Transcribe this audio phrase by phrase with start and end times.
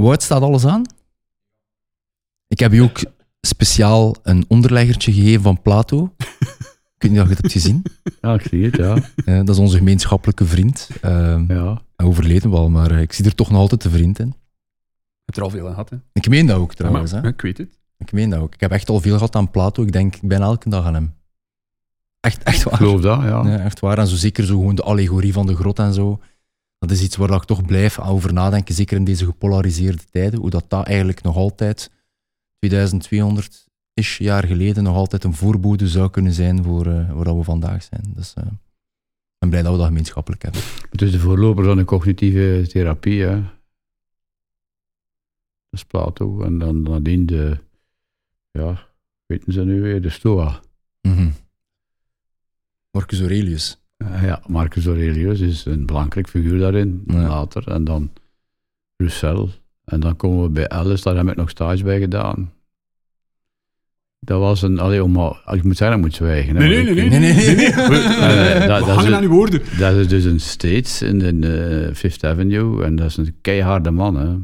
[0.00, 0.82] Wout staat alles aan?
[2.48, 3.00] Ik heb je ook
[3.40, 6.14] speciaal een onderleggertje gegeven van Plato.
[6.96, 7.82] Ik weet niet of je het hebt gezien.
[8.20, 8.98] Ja, ik zie het, ja.
[9.24, 10.88] Eh, dat is onze gemeenschappelijke vriend.
[11.04, 11.82] Uh, ja.
[11.96, 14.26] Overleden wel, maar eh, ik zie er toch nog altijd de vriend in.
[14.26, 15.96] Je hebt er al veel aan gehad, hè?
[16.12, 17.10] Ik meen dat ook trouwens.
[17.10, 17.28] Ja, hè?
[17.28, 17.78] ik weet het.
[17.98, 18.54] Ik meen dat ook.
[18.54, 19.82] Ik heb echt al veel gehad aan Plato.
[19.82, 21.14] Ik denk, ik ben elke dag aan hem.
[22.20, 22.72] Echt, echt waar.
[22.72, 23.46] Ik geloof dat, ja.
[23.46, 23.58] ja.
[23.58, 23.98] Echt waar.
[23.98, 26.20] En zo zeker zo gewoon de allegorie van de grot en zo.
[26.86, 30.50] Dat is iets waar ik toch blijf over nadenken, zeker in deze gepolariseerde tijden, hoe
[30.50, 31.90] dat, dat eigenlijk nog altijd
[32.58, 37.42] 2200 is jaar geleden nog altijd een voorbode zou kunnen zijn voor uh, waar we
[37.42, 38.02] vandaag zijn.
[38.14, 40.60] Dus uh, ik ben blij dat we dat gemeenschappelijk hebben.
[40.90, 43.34] Het is de voorloper van de cognitieve therapie, hè.
[45.70, 46.42] Dat is Plato.
[46.42, 47.58] En dan nadien de,
[48.50, 48.88] ja,
[49.26, 50.60] weten ze nu weer, de Stoa.
[51.02, 51.32] Mm -hmm.
[52.90, 53.85] Marcus Aurelius.
[53.98, 57.28] Uh, ja, Marcus Aurelius is een belangrijk figuur daarin, ja.
[57.28, 57.68] later.
[57.68, 58.10] En dan
[58.96, 59.50] Roussel.
[59.84, 62.52] En dan komen we bij Alice, daar heb ik nog stage bij gedaan.
[64.20, 66.54] Dat was een, allee, om, ik moet zeggen, ik moet zwijgen.
[66.54, 67.68] Nee, nee, nee, nee, nee, nee, nee.
[67.68, 69.62] Uh, dat, we hangen aan uw woorden.
[69.78, 73.90] Dat is dus een States in de uh, Fifth Avenue en dat is een keiharde
[73.90, 74.16] man.
[74.16, 74.36] Hè.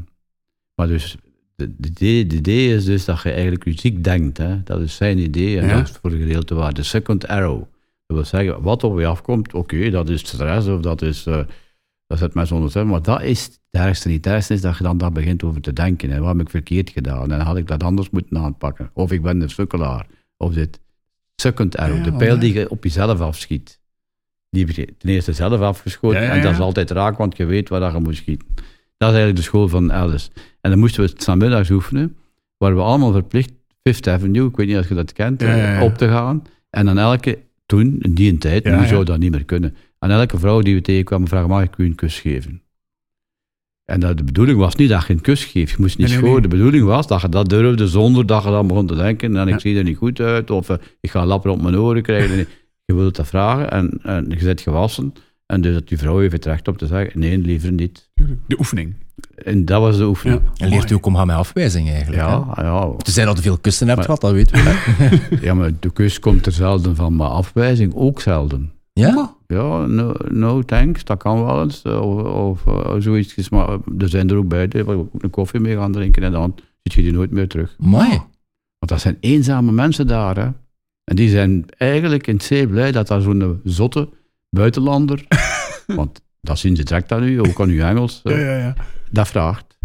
[0.75, 1.17] Maar dus,
[1.55, 4.37] de, de, idee, de idee is dus dat je eigenlijk muziek denkt.
[4.37, 4.63] Hè.
[4.63, 5.77] Dat is zijn idee en ja.
[5.77, 6.73] dat is voor een gedeelte waar.
[6.73, 7.63] De second arrow.
[8.15, 11.25] Dat wil zeggen, wat op je afkomt, oké, okay, dat is stress of dat is...
[11.27, 11.39] Uh,
[12.07, 14.25] dat zet mensen onder zijn, maar dat is het ergste niet.
[14.25, 16.11] Het ergste is dat je dan daar begint over te denken.
[16.11, 17.31] En wat heb ik verkeerd gedaan?
[17.31, 18.89] En had ik dat anders moeten aanpakken.
[18.93, 20.07] Of ik ben een sukkelaar.
[20.37, 20.79] Of dit.
[21.35, 23.79] Second arrow, ja, de pijl die je op jezelf afschiet.
[24.49, 26.21] Die heb je ten eerste zelf afgeschoten.
[26.21, 28.47] Ja, ja, en dat is altijd raak, want je weet waar je moet schieten.
[28.97, 30.29] Dat is eigenlijk de school van Alice.
[30.61, 32.17] En dan moesten we het middags oefenen,
[32.57, 35.41] waar we allemaal verplicht Fifth Avenue, ik weet niet of je dat kent,
[35.81, 36.43] op te gaan.
[36.69, 37.39] En dan elke,
[37.73, 39.75] toen, in die tijd, nu zou dat niet meer kunnen.
[39.99, 42.61] Aan elke vrouw die we tegenkwamen vragen, mag ik u een kus geven?
[43.85, 46.17] En dat de bedoeling was niet dat je een kus geeft, je moest niet nee,
[46.17, 46.31] schoon.
[46.31, 46.41] Nee.
[46.41, 49.47] De bedoeling was dat je dat durfde zonder dat je dan begon te denken, en
[49.47, 49.59] ik ja.
[49.59, 52.47] zie er niet goed uit, of uh, ik ga een lapper op mijn oren krijgen.
[52.85, 55.13] je wilt dat vragen, en, en je bent gewassen,
[55.45, 58.11] en dus dat die vrouw heeft het recht op te zeggen, nee, liever niet.
[58.47, 58.95] De oefening.
[59.35, 60.41] En dat was de oefening.
[60.53, 60.65] Ja.
[60.65, 62.21] En leert u ook om gaan met afwijzing eigenlijk.
[62.21, 62.61] Ja, hè?
[62.61, 62.91] ja.
[62.97, 65.37] Tenzij dat je veel kussen hebt gehad, dat weten we.
[65.41, 68.71] ja, maar de kus komt er zelden van, maar afwijzing ook zelden.
[68.93, 69.35] Ja?
[69.47, 71.81] Ja, no, no thanks, dat kan wel eens.
[71.81, 73.49] Of, of uh, zoiets.
[73.49, 76.93] Maar er zijn er ook die waar een koffie mee gaan drinken en dan zit
[76.93, 77.75] je die nooit meer terug.
[77.77, 78.09] Mooi.
[78.09, 80.35] Want dat zijn eenzame mensen daar.
[80.35, 80.49] Hè.
[81.03, 84.09] En die zijn eigenlijk in zeer blij dat daar zo'n zotte
[84.49, 85.25] buitenlander,
[85.87, 88.75] want dat zien ze direct aan u, ook aan uw Engels, ja, ja, ja.
[89.13, 89.77] Dat vraagt.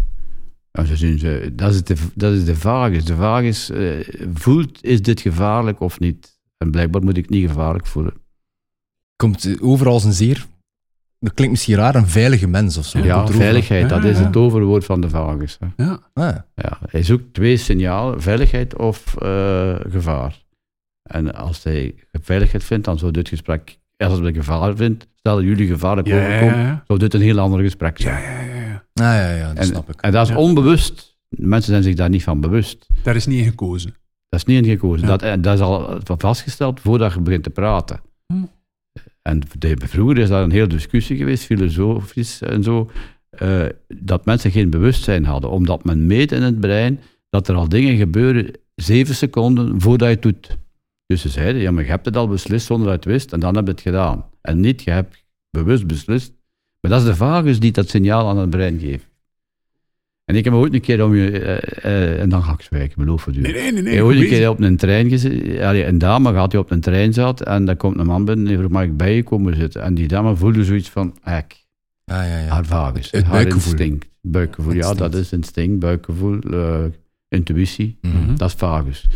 [0.83, 2.91] Ze dat, is de, dat is de vraag.
[2.91, 3.05] Is.
[3.05, 6.39] De vraag is, uh, voelt, is dit gevaarlijk of niet?
[6.57, 8.13] En blijkbaar moet ik niet gevaarlijk voelen
[9.19, 10.45] komt overal als een zeer,
[11.19, 12.99] dat klinkt misschien raar, een veilige mens of zo.
[12.99, 15.57] Ja, veiligheid, dat is het overwoord van de vagus.
[15.59, 15.83] Hè.
[15.83, 15.99] Ja.
[16.55, 16.79] Ja.
[16.89, 20.43] Hij zoekt twee signalen, veiligheid of uh, gevaar.
[21.03, 25.67] En als hij veiligheid vindt, dan zou dit gesprek, als hij gevaar vindt, stel jullie
[25.67, 26.83] gevaarlijk ja, overkomen, ja.
[26.87, 28.57] zou dit een heel ander gesprek zijn.
[28.99, 29.35] Ja, ja, ja.
[29.35, 29.35] ja.
[29.35, 30.01] Ah, ja, ja, dat en, snap ik.
[30.01, 31.17] En dat is onbewust.
[31.29, 32.87] Mensen zijn zich daar niet van bewust.
[33.03, 33.95] Daar is niet in gekozen.
[34.29, 35.07] Dat is niet in gekozen.
[35.07, 38.01] Dat, dat is al vastgesteld voordat je begint te praten.
[38.27, 38.43] Hm.
[39.21, 39.41] En
[39.77, 42.91] vroeger is daar een hele discussie geweest, filosofisch en zo,
[43.43, 46.99] uh, dat mensen geen bewustzijn hadden, omdat men meet in het brein
[47.29, 50.57] dat er al dingen gebeuren zeven seconden voordat je het doet.
[51.05, 53.33] Dus ze zeiden, ja, maar je hebt het al beslist zonder dat je het wist,
[53.33, 54.25] en dan heb je het gedaan.
[54.41, 56.33] En niet, je hebt bewust beslist.
[56.81, 59.07] Maar dat is de vagus die dat signaal aan het brein geeft.
[60.25, 61.47] En ik heb ooit een keer om je, uh,
[61.91, 63.41] uh, en dan ga ik zwijgen, beloof het u.
[63.41, 63.71] Nee, nee, nee.
[63.81, 66.71] nee ik heb ooit een keer op een trein gezeten, een dame gaat die op
[66.71, 69.15] een trein zat, en dan komt een man binnen en die vroeg, mag ik bij
[69.15, 69.81] je komen zitten?
[69.81, 71.65] En die dame voelde zoiets van, hek,
[72.05, 72.47] ah, ja, ja.
[72.47, 73.71] haar vagus, Het haar buikgevoel.
[73.71, 74.07] instinct.
[74.21, 74.99] Buikgevoel, ja, Instinct.
[75.11, 76.77] dat is instinct, buikgevoel, uh,
[77.27, 78.35] intuïtie, Mhm.
[78.35, 79.07] dat is vagus.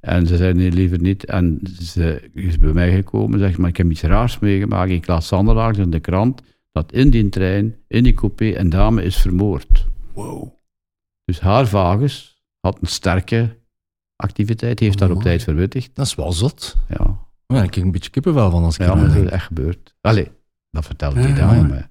[0.00, 1.24] En ze zei, nee, liever niet.
[1.24, 4.90] En ze is bij mij gekomen, zegt, maar ik heb iets raars meegemaakt.
[4.90, 6.42] Ik las zanderdags in de krant,
[6.72, 9.86] dat in die trein, in die coupé, een dame is vermoord.
[10.12, 10.48] Wow.
[11.24, 13.58] Dus haar vagus had een sterke
[14.16, 15.90] activiteit, heeft Oh, daar op tijd verwittigd.
[15.94, 16.76] Dat is wel zot.
[16.88, 19.44] Ja, Ja, ik heb een beetje kippenvel van als ik ja maar dat is echt
[19.46, 19.94] gebeurd.
[20.00, 20.30] Allee,
[20.70, 21.90] dat vertelt die ja, dame ja.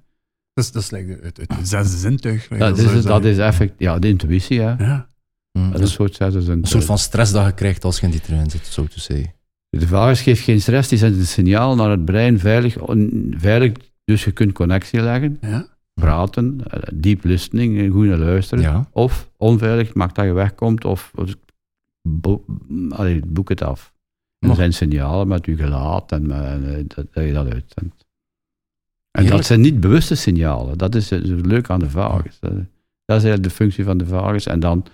[0.54, 2.50] Dat is, dat is like het, het, zesde zintuig.
[2.50, 4.84] Ja, dat is, dat is effect, ja, de intuïtie, hè.
[4.86, 5.08] Ja.
[5.52, 6.58] Dat is is een soort zesde zin.
[6.58, 9.00] een soort van stress dat je krijgt als je in die trein zit, zo te
[9.00, 9.34] zeggen.
[9.70, 13.72] De vagus geeft geen stress, die zendt een signaal naar het brein, veilig, on- veilig
[14.10, 15.66] dus je kunt connectie leggen, Ja.
[15.94, 18.64] praten, eh, deep listening, eh, goed naar luisteren.
[18.64, 18.88] Ja.
[18.92, 21.36] Of onveilig, maakt dat je wegkomt, of, of
[22.02, 22.46] bo-
[22.90, 23.94] allee, boek het af.
[24.40, 28.06] Er zijn signalen met je gelaat en eh, dat, dat je dat uitzendt.
[29.12, 29.36] En Heerlijk.
[29.36, 30.78] dat zijn niet bewuste signalen.
[30.78, 32.40] Dat is het leuk aan de vagus.
[32.40, 32.52] Dat
[33.18, 34.46] is eigenlijk de functie van de vagus.
[34.46, 34.86] En dan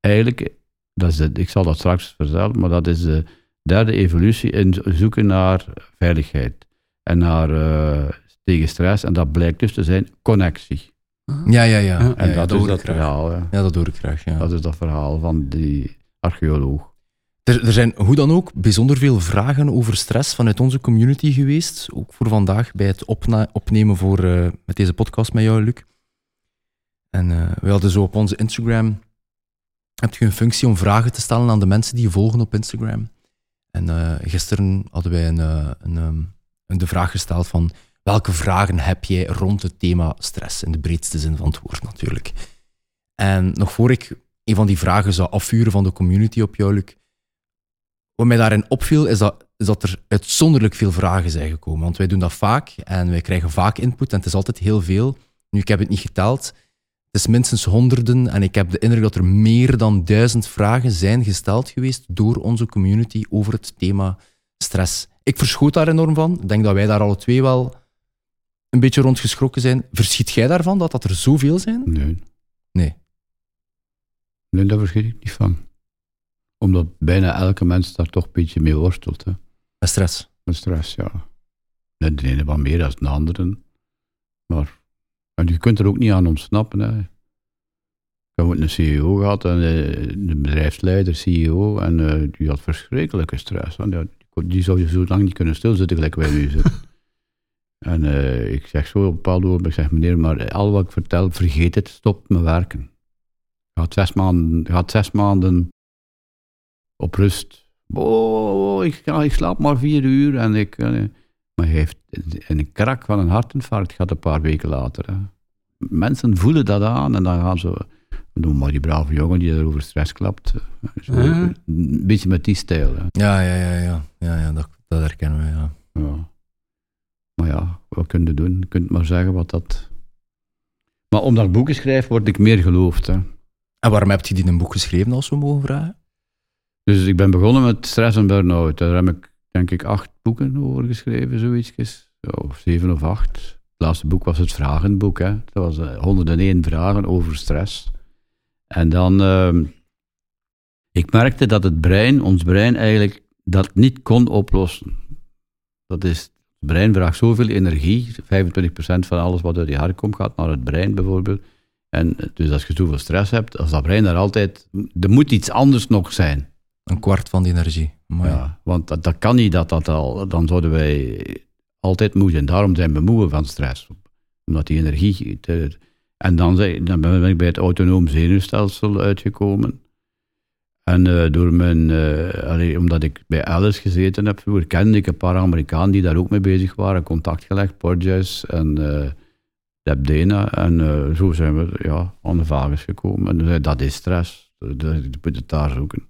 [0.00, 0.48] eigenlijk,
[0.94, 3.24] dat is het, ik zal dat straks vertellen, maar dat is de
[3.62, 5.64] derde evolutie in zoeken naar
[5.96, 6.66] veiligheid
[7.02, 8.08] en naar uh,
[8.50, 9.04] tegen stress.
[9.04, 10.92] En dat blijkt dus te zijn connectie.
[11.46, 12.14] Ja, ja, ja.
[12.16, 13.30] En ja, dat, is hoor dat verhaal.
[13.32, 14.24] Ja, dat hoor ik graag.
[14.24, 14.38] Ja.
[14.38, 16.92] Dat is dat verhaal van die archeoloog.
[17.42, 21.88] Er, er zijn hoe dan ook bijzonder veel vragen over stress vanuit onze community geweest.
[21.94, 23.04] Ook voor vandaag bij het
[23.52, 25.74] opnemen voor, eh, met deze podcast met jou, Luc.
[27.10, 28.98] En eh, we hadden zo op onze Instagram.
[29.94, 32.54] Heb je een functie om vragen te stellen aan de mensen die je volgen op
[32.54, 33.08] Instagram?
[33.70, 36.22] En eh, gisteren hadden wij een, een, ehm,
[36.66, 37.70] een- de vraag gesteld van
[38.10, 40.62] welke vragen heb jij rond het thema stress?
[40.62, 42.32] In de breedste zin van het woord natuurlijk.
[43.14, 44.12] En nog voor ik
[44.44, 46.94] een van die vragen zou afvuren van de community op jou, Luc,
[48.14, 51.82] wat mij daarin opviel, is dat, is dat er uitzonderlijk veel vragen zijn gekomen.
[51.82, 54.80] Want wij doen dat vaak en wij krijgen vaak input en het is altijd heel
[54.82, 55.16] veel.
[55.50, 56.46] Nu, ik heb het niet geteld.
[57.10, 60.90] Het is minstens honderden en ik heb de indruk dat er meer dan duizend vragen
[60.90, 64.18] zijn gesteld geweest door onze community over het thema
[64.58, 65.08] stress.
[65.22, 66.38] Ik verschoot daar enorm van.
[66.42, 67.79] Ik denk dat wij daar alle twee wel
[68.70, 69.86] een beetje rond geschrokken zijn.
[69.92, 71.82] Verschiet jij daarvan dat dat er zoveel zijn?
[71.84, 72.18] Nee.
[72.72, 72.94] Nee.
[74.50, 75.56] Nee, daar verschiet ik niet van.
[76.58, 79.24] Omdat bijna elke mens daar toch een beetje mee worstelt.
[79.24, 79.32] Hè.
[79.78, 80.30] Met stress.
[80.44, 81.28] Met stress, ja.
[81.96, 83.58] De de ene wat meer dan de andere.
[84.46, 84.80] Maar
[85.34, 86.78] en je kunt er ook niet aan ontsnappen.
[86.80, 86.98] Hè.
[86.98, 87.06] Ik
[88.34, 93.36] heb ook een CEO gehad, en, eh, een bedrijfsleider, CEO, en eh, die had verschrikkelijke
[93.36, 93.76] stress.
[93.76, 94.08] Die-
[94.46, 96.72] die zou je zo lang niet kunnen stilzitten, gelijk wij nu zitten.
[97.86, 100.92] En eh, ik zeg zo op een bepaald ik zeg meneer, maar al wat ik
[100.92, 102.90] vertel, vergeet het, stop met werken.
[103.74, 105.68] Gaat zes maanden, gaat zes maanden
[106.96, 107.68] op rust.
[107.92, 110.36] Oh, ik, ik slaap maar vier uur.
[110.36, 110.90] En ik, eh,
[111.54, 111.96] maar hij heeft
[112.48, 115.06] een krak van een hartinfarct gehad een paar weken later.
[115.06, 115.16] Hè.
[115.78, 117.86] Mensen voelen dat aan en dan gaan ze...
[118.32, 120.54] Noem maar die brave jongen die er over stress klapt.
[121.06, 121.16] eh.
[121.66, 122.94] Een beetje met die stijl.
[122.96, 123.02] Hè.
[123.10, 124.04] Ja, ja, ja, ja.
[124.18, 125.72] ja, ja dat, dat herkennen we, ja.
[125.92, 126.29] Ja.
[127.40, 128.56] Maar ja, wat kun je doen?
[128.60, 129.88] Je kunt maar zeggen wat dat...
[131.08, 133.06] Maar omdat ik boeken schrijf, word ik meer geloofd.
[133.06, 133.12] Hè.
[133.78, 135.96] En waarom heb je die een boek geschreven, als we mogen vragen?
[136.84, 138.78] Dus ik ben begonnen met stress en burn-out.
[138.78, 142.08] Daar heb ik denk ik acht boeken over geschreven, zoiets.
[142.20, 143.36] Of zeven of acht.
[143.36, 145.18] Het laatste boek was het vragenboek.
[145.18, 145.36] Hè.
[145.52, 147.90] Dat was eh, 101 vragen over stress.
[148.66, 149.20] En dan...
[149.20, 149.64] ehm,
[150.92, 154.96] ik merkte dat het brein, ons brein eigenlijk, dat niet kon oplossen.
[155.86, 156.30] Dat is...
[156.60, 158.14] Het brein vraagt zoveel energie.
[158.22, 158.26] 25%
[158.98, 161.40] van alles wat uit je hart komt, gaat naar het brein bijvoorbeeld.
[161.88, 164.68] En dus als je zoveel stress hebt, als dat brein daar altijd...
[165.00, 166.48] Er moet iets anders nog zijn.
[166.84, 167.92] Een kwart van die energie.
[168.06, 168.60] Ja.
[168.62, 171.20] Want dat, dat kan niet, dat, dat al, dan zouden wij
[171.80, 172.44] altijd moe zijn.
[172.44, 173.88] Daarom zijn we moe van stress.
[174.44, 175.40] Omdat die energie...
[175.40, 175.78] te-
[176.16, 179.80] en dan, dan ben ik bij het autonoom zenuwstelsel uitgekomen.
[180.92, 185.06] En eh, door mijn, eh, allee, omdat ik bij Alice gezeten heb vroeger, kende ik
[185.06, 187.02] een paar Amerikanen die daar ook mee bezig waren.
[187.02, 188.74] Contact gelegd, Porges en
[189.82, 190.52] Deb Dena.
[190.54, 193.48] En zo zijn we ja, aan de vagus gekomen.
[193.50, 194.52] En dat is stress.
[194.58, 196.02] Dat- Je moet het daar zoeken.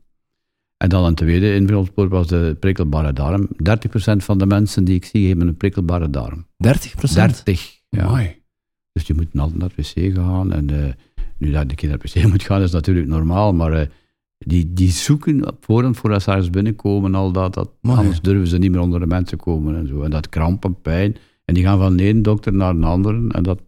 [0.77, 3.49] En dan een tweede invulspoor was de prikkelbare darm.
[3.56, 6.47] 30% van de mensen die ik zie hebben een prikkelbare darm.
[6.56, 7.81] 30% 30.
[7.88, 8.32] Ja.
[8.93, 10.53] Dus je moet altijd naar het wc gaan.
[10.53, 10.94] En
[11.38, 13.53] nu dat ik naar het wc moet gaan, is natuurlijk normaal.
[13.55, 13.89] Maar
[14.47, 18.23] die, die zoeken op voorhand voordat ze ergens binnenkomen, al dat, dat Maar anders ja.
[18.23, 20.03] durven ze niet meer onder de mensen komen en zo.
[20.03, 21.17] En dat krampen, pijn.
[21.44, 23.29] En die gaan van de ene dokter naar een andere.
[23.29, 23.61] En dat,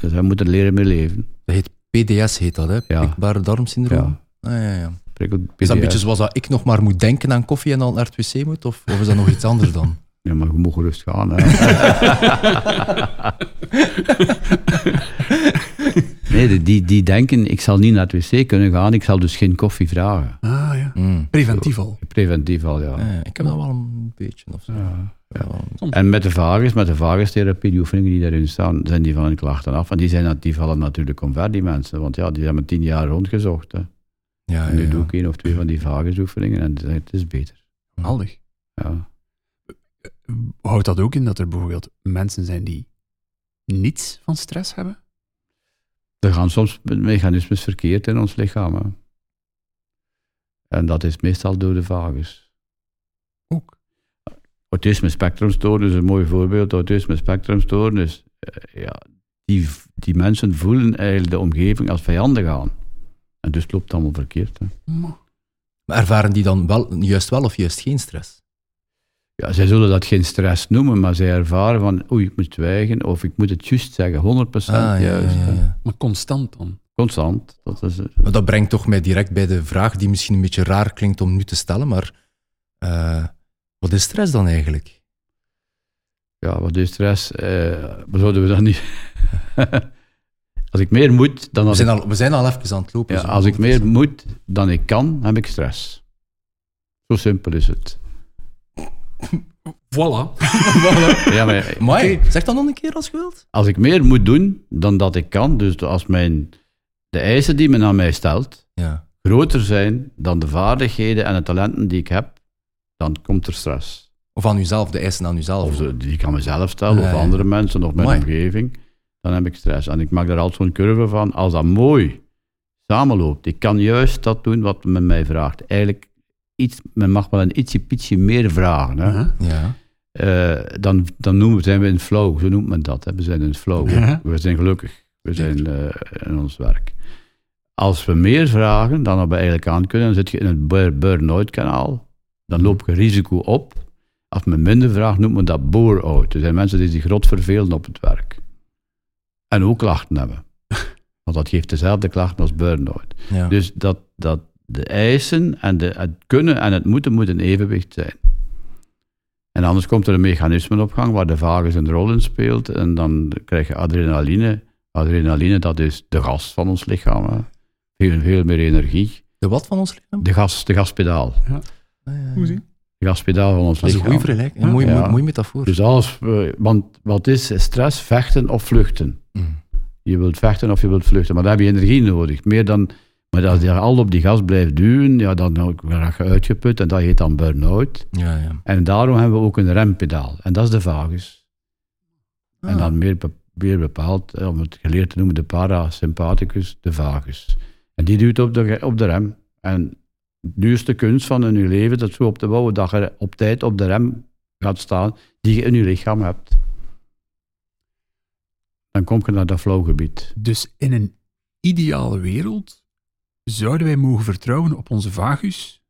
[0.00, 1.26] dus hij moet er leren mee leven.
[1.44, 2.78] Dat heet PDS, heet dat, hè?
[2.88, 3.00] Ja.
[3.00, 4.18] Prikbare darmsyndroom.
[4.40, 4.50] Ja.
[4.50, 4.92] Ah, ja, ja.
[5.12, 7.78] Prikkel, Is dat een beetje zoals dat ik nog maar moet denken aan koffie en
[7.78, 8.64] dan naar het wc moet?
[8.64, 9.96] Of, of is dat nog iets anders dan?
[10.22, 11.32] Ja, maar je mag gerust gaan.
[11.32, 11.36] Hè.
[16.32, 19.36] nee, die- die, denken, ik zal niet naar het wc kunnen gaan, ik zal dus
[19.36, 20.36] geen koffie vragen.
[20.40, 20.90] Ah ja.
[20.94, 21.28] Mm.
[21.30, 21.98] Preventief al.
[22.08, 22.98] Preventief al, ja.
[22.98, 24.44] Ja, ik heb dat wel een beetje.
[24.52, 24.72] Of zo.
[24.72, 25.14] Ja.
[25.28, 25.90] Ja.
[25.90, 29.24] En met de vagus, met de vagustherapie, die oefeningen die daarin staan, zijn die van
[29.24, 29.90] hun klachten af.
[29.90, 32.00] En die, zijn, die vallen natuurlijk omver, die mensen.
[32.00, 33.72] Want ja, die hebben tien jaar rondgezocht.
[33.72, 33.80] Hè.
[34.44, 34.90] Ja, en nu ja, ja.
[34.90, 37.64] doe ik één of twee van die vagusoefeningen en het is beter.
[37.94, 38.36] Handig.
[38.74, 39.08] Ja.
[40.60, 42.86] Houdt dat ook in dat er bijvoorbeeld mensen zijn die
[43.64, 44.98] niets van stress hebben?
[46.26, 48.74] Er gaan soms mechanismes verkeerd in ons lichaam.
[48.74, 48.82] Hè.
[50.68, 52.50] En dat is meestal door de vagus.
[53.48, 53.78] Ook.
[54.68, 56.72] Autisme spectrumstoornis is een mooi voorbeeld.
[56.72, 59.00] Autisme spectrumstoornis, eh, ja,
[59.44, 62.70] die, die mensen voelen eigenlijk de omgeving als vijandig aan.
[63.40, 64.58] En dus loopt het allemaal verkeerd.
[64.58, 64.66] Hè.
[64.92, 65.18] Maar-
[65.84, 68.39] Maar ervaren die dan wel, juist wel of juist geen stress?
[69.40, 73.04] Ja, zij zullen dat geen stress noemen, maar zij ervaren van, oei, ik moet zwijgen,
[73.04, 75.34] of ik moet het juist zeggen, 100% Ah, juist.
[75.34, 75.78] ja.
[75.82, 76.78] Maar constant dan.
[76.94, 77.60] Constant.
[77.64, 80.40] Dat is, eh, Maar dat brengt toch mij direct bij de vraag die misschien een
[80.40, 82.28] beetje raar klinkt om nu te stellen, maar
[82.78, 83.24] eh,
[83.78, 85.02] wat is stress dan eigenlijk?
[86.38, 87.32] ja, wat is stress?
[87.32, 88.82] Eh, wat zouden we dan niet...
[90.72, 93.14] als ik meer moet dan We zijn al, we zijn al even aan het lopen.
[93.16, 96.04] ja, als ik meer moet dan ik kan, heb ik stress.
[97.06, 97.98] Zo simpel is het.
[99.96, 100.32] Voilà.
[101.32, 102.00] Ja, maar
[102.30, 103.46] zeg dat nog een keer als je wilt.
[103.50, 106.48] als ik meer moet doen dan dat ik kan, dus als mijn,
[107.08, 109.06] de eisen die men aan mij stelt, Ja.
[109.22, 112.38] groter zijn dan de vaardigheden en de talenten die ik heb,
[112.96, 114.12] dan komt er stress.
[114.32, 115.68] Of aan uzelf, de eisen aan uzelf.
[115.68, 118.20] Of zo, die ik aan mezelf stel, of andere mensen, of mijn Amai.
[118.20, 118.76] omgeving,
[119.20, 119.86] dan heb ik stress.
[119.86, 122.20] En ik maak daar altijd zo'n curve van, als dat mooi
[122.86, 125.66] samenloopt, ik kan juist dat doen wat men mij vraagt.
[125.66, 126.08] Eigenlijk,
[126.62, 128.98] iets, men mag wel een ietsje pietje meer vragen.
[128.98, 129.10] Hè?
[129.10, 129.34] Ja.
[129.38, 129.74] Ja.
[130.12, 133.04] Eh, dan, dan noemen, we- zijn we in flow, zo noemt men dat.
[133.04, 133.14] Hè?
[133.14, 133.88] We zijn in flow.
[134.22, 135.04] We zijn gelukkig.
[135.20, 135.94] We zijn eh,
[136.26, 136.94] in ons werk.
[137.74, 140.98] Als we meer vragen dan we eigenlijk aan kunnen, dan zit je in het bur-
[140.98, 142.08] burn-out kanaal.
[142.46, 143.72] Dan loop je risico op.
[144.28, 146.34] Als men minder vraagt, noemt men dat bore-out.
[146.34, 148.38] Er zijn mensen die zich rot vervelen op het werk.
[149.48, 150.44] En ook klachten hebben.
[151.24, 153.14] Want dat geeft dezelfde klachten als burn-out.
[153.30, 153.48] Ja.
[153.48, 154.40] Dus dat, dat
[154.72, 158.12] de eisen en de, het kunnen en het moeten moeten in evenwicht zijn.
[159.52, 162.68] En anders komt er een mechanisme op gang waar de vagus een rol in speelt
[162.68, 164.60] en dan krijg je adrenaline.
[164.90, 167.24] Adrenaline, dat is de gas van ons lichaam.
[167.30, 167.38] Hè.
[167.96, 169.22] Veel, veel meer energie.
[169.38, 170.22] De wat van ons lichaam?
[170.22, 171.34] De, gas, de gaspedaal.
[171.48, 172.32] Ah, ja.
[172.34, 172.60] Hoe zie?
[172.98, 174.16] De gaspedaal van ons Dat is een lichaam.
[174.18, 174.64] goede vergelijking.
[174.64, 174.98] Een mooie, Ja.
[174.98, 175.64] mooie, mooie metafoor.
[175.64, 178.00] Dus als, we- want wat is stress?
[178.00, 179.20] Vechten of vluchten.
[179.32, 179.58] Mm.
[180.02, 182.44] Je wilt vechten of je wilt vluchten, maar daar heb je energie nodig.
[182.44, 182.90] Meer dan,
[183.30, 186.88] maar als je al op die gas blijft duwen, ja, dan raak je uitgeput en
[186.88, 188.06] dat heet dan burn-out.
[188.10, 188.60] Ja, ja.
[188.64, 190.36] En daarom hebben we ook een rempedaal.
[190.42, 191.46] En dat is de vagus.
[192.60, 192.78] En Ah.
[192.78, 197.56] dan meer, be- meer bepaald, eh, om het geleerd te noemen, de parasympathicus, de vagus.
[197.94, 199.36] En die duwt op de, op de rem.
[199.60, 199.96] En
[200.40, 203.12] nu is de kunst van in je leven dat zo op te bouwen dat je
[203.18, 204.26] op tijd op de rem
[204.58, 206.58] gaat staan die je in je lichaam hebt.
[208.90, 210.32] Dan kom je naar dat flowgebied.
[210.36, 211.14] Dus in een
[211.60, 212.79] ideale wereld
[213.50, 215.82] zouden wij mogen vertrouwen op onze vagus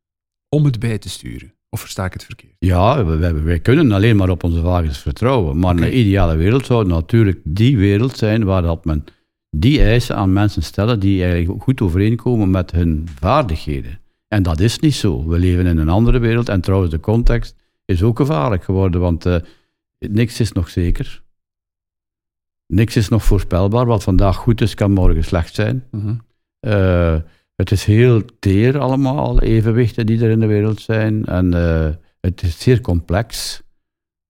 [0.49, 1.55] om het bij te sturen.
[1.69, 2.57] Of versta ik het verkeerd?
[2.59, 3.05] Ja,
[3.43, 5.59] wij, kunnen alleen maar op onze vagus vertrouwen.
[5.59, 5.85] Maar Oké.
[5.85, 9.05] een ideale wereld zou natuurlijk die wereld zijn waar dat men
[9.50, 14.00] die eisen aan mensen stellen die eigenlijk goed overeenkomen met hun vaardigheden.
[14.29, 15.26] En dat is niet zo.
[15.26, 19.26] We leven in een andere wereld en trouwens de context is ook gevaarlijk geworden, want
[19.26, 19.37] eh,
[19.99, 21.23] niks is nog zeker.
[22.67, 23.87] Niks is nog voorspelbaar.
[23.87, 25.85] Wat vandaag goed is, kan morgen slecht zijn.
[26.61, 27.17] Eh,
[27.61, 31.25] het is heel teer allemaal, evenwichten die er in de wereld zijn.
[31.25, 31.88] En eh,
[32.21, 33.61] het is zeer complex.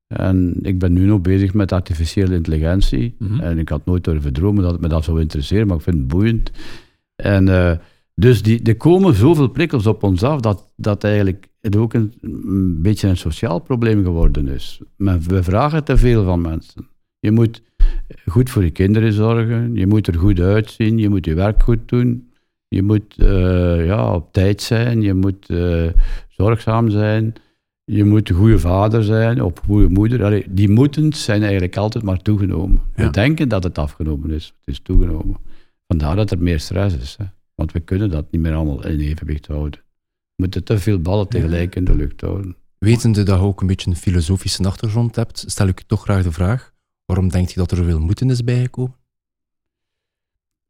[0.06, 3.14] En ik ben nu nog bezig met artificiële intelligentie.
[3.18, 3.40] Mhm.
[3.40, 5.96] En ik had nooit durven dromen dat het me dat zou interesseren, maar ik vind
[5.96, 6.50] het boeiend.
[7.16, 7.72] En eh,
[8.14, 12.12] dus die, er komen zoveel prikkels op ons af dat, dat eigenlijk het ook een,
[12.20, 14.80] een beetje een sociaal probleem geworden is.
[14.96, 16.88] Men, we vragen te veel van mensen.
[17.18, 17.62] Je moet
[18.26, 21.88] goed voor je kinderen zorgen, je moet er goed uitzien, je moet je werk goed
[21.88, 22.29] doen,
[22.74, 25.86] je moet eh, ja, op tijd zijn, je moet eh,
[26.28, 27.32] zorgzaam zijn,
[27.84, 30.24] je moet een goede vader zijn of een goede moeder.
[30.24, 32.82] Allee, die moeten zijn eigenlijk altijd maar toegenomen.
[32.96, 33.04] Ja.
[33.04, 35.36] We denken dat het afgenomen is, het is toegenomen.
[35.86, 37.14] Vandaar dat er meer stress is.
[37.18, 37.24] Hè.
[37.54, 39.80] Want we kunnen dat niet meer allemaal in evenwicht houden.
[39.80, 42.56] We moeten te veel ballen tegelijk in de lucht houden.
[42.78, 46.32] Wetende dat je ook een beetje een filosofische achtergrond hebt, stel ik toch graag de
[46.32, 46.72] vraag:
[47.04, 48.98] waarom denk je dat er zoveel moeten is bijgekomen?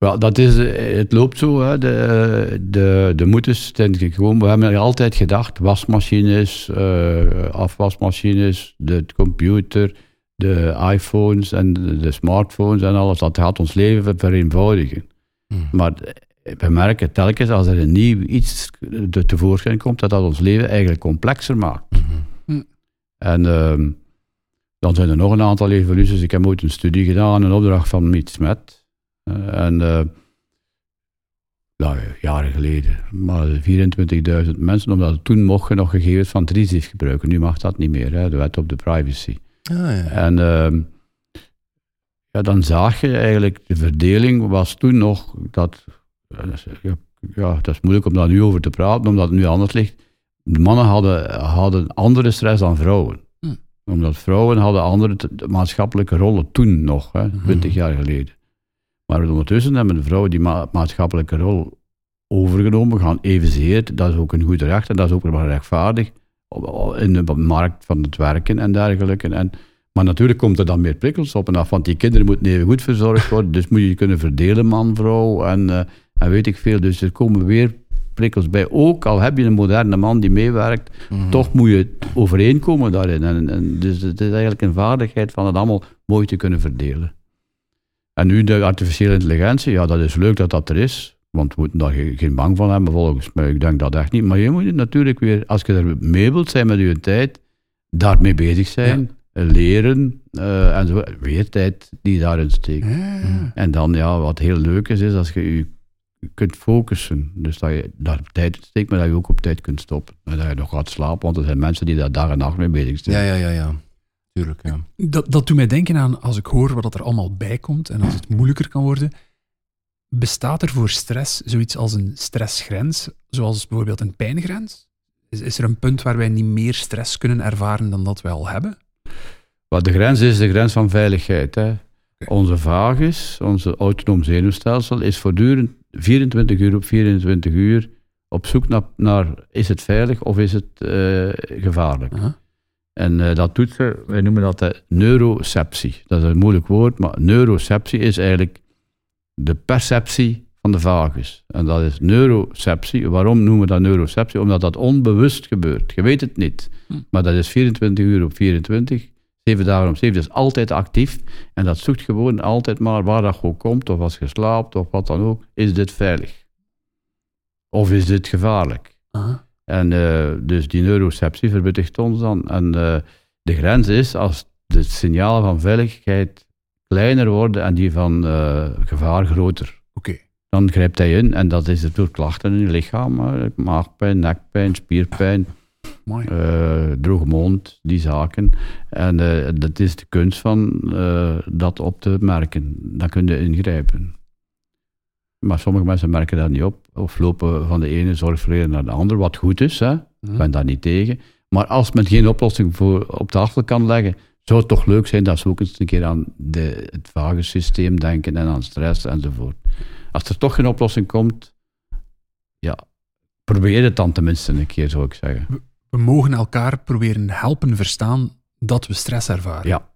[0.00, 1.60] Wel, dat is, eh, het loopt zo.
[1.60, 1.78] Hè.
[1.78, 9.94] De, de, de moeders zijn gewoon, we hebben altijd gedacht, wasmachines, eh, afwasmachines, de computer,
[10.34, 15.04] de iPhones en de, smartphones en alles, dat gaat ons leven vereenvoudigen.
[15.46, 15.68] Hmm.
[15.72, 15.92] Maar
[16.42, 18.70] eh, we merken telkens als er een nieuw iets
[19.10, 21.84] te- tevoorschijn komt, dat dat ons leven eigenlijk complexer maakt.
[21.90, 22.62] Mhm.
[23.18, 23.90] En ehm,
[24.78, 26.22] dan zijn er nog een aantal evoluties.
[26.22, 28.79] Ik heb ooit een studie gedaan, een opdracht van Miet Smet.
[29.30, 30.02] Eh, en eh,
[31.76, 36.88] ja, jaren geleden, maar 24.000 mensen, omdat het toen mocht je nog gegevens van Trizief
[36.88, 37.28] gebruiken.
[37.28, 39.38] Nu mag dat niet meer, hè, de wet op de privacy.
[39.62, 40.04] Ah, ja.
[40.04, 40.80] En ehm,
[42.30, 45.84] ja, dan zag je eigenlijk, de verdeling was toen nog dat,
[46.82, 46.96] ja,
[47.34, 49.94] ja, dat is moeilijk om daar nu over te praten, omdat het nu anders ligt.
[50.42, 53.20] De mannen hadden, hadden andere stress dan vrouwen.
[53.40, 53.54] Hm.
[53.84, 58.34] Omdat vrouwen hadden andere maatschappelijke rollen toen nog, hè, 20 jaar geleden.
[59.10, 61.78] Maar ondertussen hebben de vrouwen die ma- maatschappelijke rol
[62.28, 63.94] overgenomen, gaan evenzeer.
[63.94, 66.10] Dat is ook een goed recht en dat is ook wel rechtvaardig
[66.98, 69.28] in de markt van het werken en dergelijke.
[69.28, 69.50] En,
[69.92, 72.66] maar natuurlijk komt er dan meer prikkels op en af, want die kinderen moeten even
[72.66, 73.52] goed verzorgd worden.
[73.52, 75.80] Dus moet je je kunnen verdelen, man, vrouw en, eh,
[76.14, 76.80] en weet ik veel.
[76.80, 77.74] Dus er komen weer
[78.14, 78.70] prikkels bij.
[78.70, 81.30] Ook al heb je een moderne man die meewerkt, Mhm.
[81.30, 83.22] toch moet je overeenkomen daarin.
[83.24, 87.12] En, en, dus het is eigenlijk een vaardigheid van het allemaal mooi te kunnen verdelen.
[88.20, 91.16] En nu de artificiële intelligentie, ja, dat is leuk dat dat er is.
[91.30, 93.50] Want we moeten daar ge- geen bang van hebben, volgens mij.
[93.50, 94.24] Ik denk dat echt niet.
[94.24, 97.40] Maar je moet natuurlijk weer, als je er mee wilt zijn met je tijd,
[97.90, 101.02] daarmee bezig zijn, leren, eh, en zo.
[101.20, 102.86] Weer tijd die daarin steekt.
[102.88, 103.52] Ja.
[103.54, 105.66] En dan, ja, wat heel leuk is, is als je je
[106.34, 107.32] kunt focussen.
[107.34, 110.14] Dus dat je daar tijd in steekt, maar dat je ook op tijd kunt stoppen.
[110.24, 112.56] En dat je nog gaat slapen, want er zijn mensen die daar dag en nacht
[112.56, 113.24] mee bezig zijn.
[113.26, 113.74] Ja, ja, ja, ja.
[114.32, 114.80] Tuurlijk, ja.
[114.96, 118.00] Dat, dat doet mij denken aan, als ik hoor wat er allemaal bij komt en
[118.00, 119.10] als het moeilijker kan worden,
[120.08, 124.88] bestaat er voor stress zoiets als een stressgrens, zoals bijvoorbeeld een pijngrens?
[125.28, 128.32] Is, is er een punt waar wij niet meer stress kunnen ervaren dan dat wij
[128.32, 128.78] al hebben?
[129.68, 131.54] Wat de grens is, de grens van veiligheid.
[131.54, 131.74] Hè.
[132.26, 137.90] Onze vagus, onze autonoom zenuwstelsel, is voortdurend 24 uur op 24 uur
[138.28, 141.28] op zoek naar, naar is het veilig of is het eh,
[141.62, 142.12] gevaarlijk.
[142.12, 142.38] Aha.
[143.00, 146.02] En eh, dat doet ze, wij noemen dat de neuroceptie.
[146.06, 148.60] Dat is een moeilijk woord, maar neuroceptie is eigenlijk
[149.34, 151.44] de perceptie van de vagus.
[151.46, 153.10] En dat is neuroceptie.
[153.10, 154.40] Waarom noemen we dat neuroceptie?
[154.40, 155.92] Omdat dat onbewust gebeurt.
[155.94, 156.70] Je weet het niet.
[156.86, 156.94] Hm.
[157.10, 159.08] Maar dat is 24 uur op 24,
[159.44, 160.14] 7 dagen op 7.
[160.14, 161.18] Dat is altijd actief.
[161.54, 164.90] En dat zoekt gewoon altijd maar waar dat gewoon komt, of als je slaapt, of
[164.90, 165.44] wat dan ook.
[165.54, 166.44] Is dit veilig?
[167.68, 168.96] Of is dit gevaarlijk?
[169.10, 169.48] Aha.
[169.70, 172.48] En eh, dus die neuroceptie verwittigt ons dan.
[172.48, 172.96] En eh,
[173.42, 176.46] de grens is als de signalen van veiligheid
[176.86, 179.80] kleiner worden en die van eh, gevaar groter.
[179.94, 180.16] Oké.
[180.48, 183.20] Dan grijpt hij in en dat is het door klachten in je lichaam.
[183.56, 185.46] maagpijn, nekpijn, spierpijn,
[186.04, 186.26] Mooi.
[187.00, 188.50] droge mond, die zaken.
[188.88, 189.16] En
[189.54, 190.80] dat is de kunst van
[191.46, 192.74] dat op te merken.
[192.78, 194.19] Dan kun je ingrijpen.
[195.40, 198.90] Maar sommige mensen merken dat niet op, of lopen van de ene zorgverlener naar de
[198.90, 199.92] andere, wat goed is, hè.
[200.20, 201.20] Ik ben daar niet tegen.
[201.48, 205.24] Maar als men geen oplossing voor op tafel kan leggen, zou het toch leuk zijn
[205.24, 209.56] dat ze ook eens een keer aan de, het vagensysteem denken en aan stress enzovoort.
[210.12, 211.54] Als er toch geen oplossing komt,
[212.58, 212.78] ja,
[213.44, 215.46] probeer het dan tenminste een keer, zou ik zeggen.
[215.90, 219.68] We mogen elkaar proberen helpen verstaan dat we stress ervaren.
[219.68, 219.89] Ja.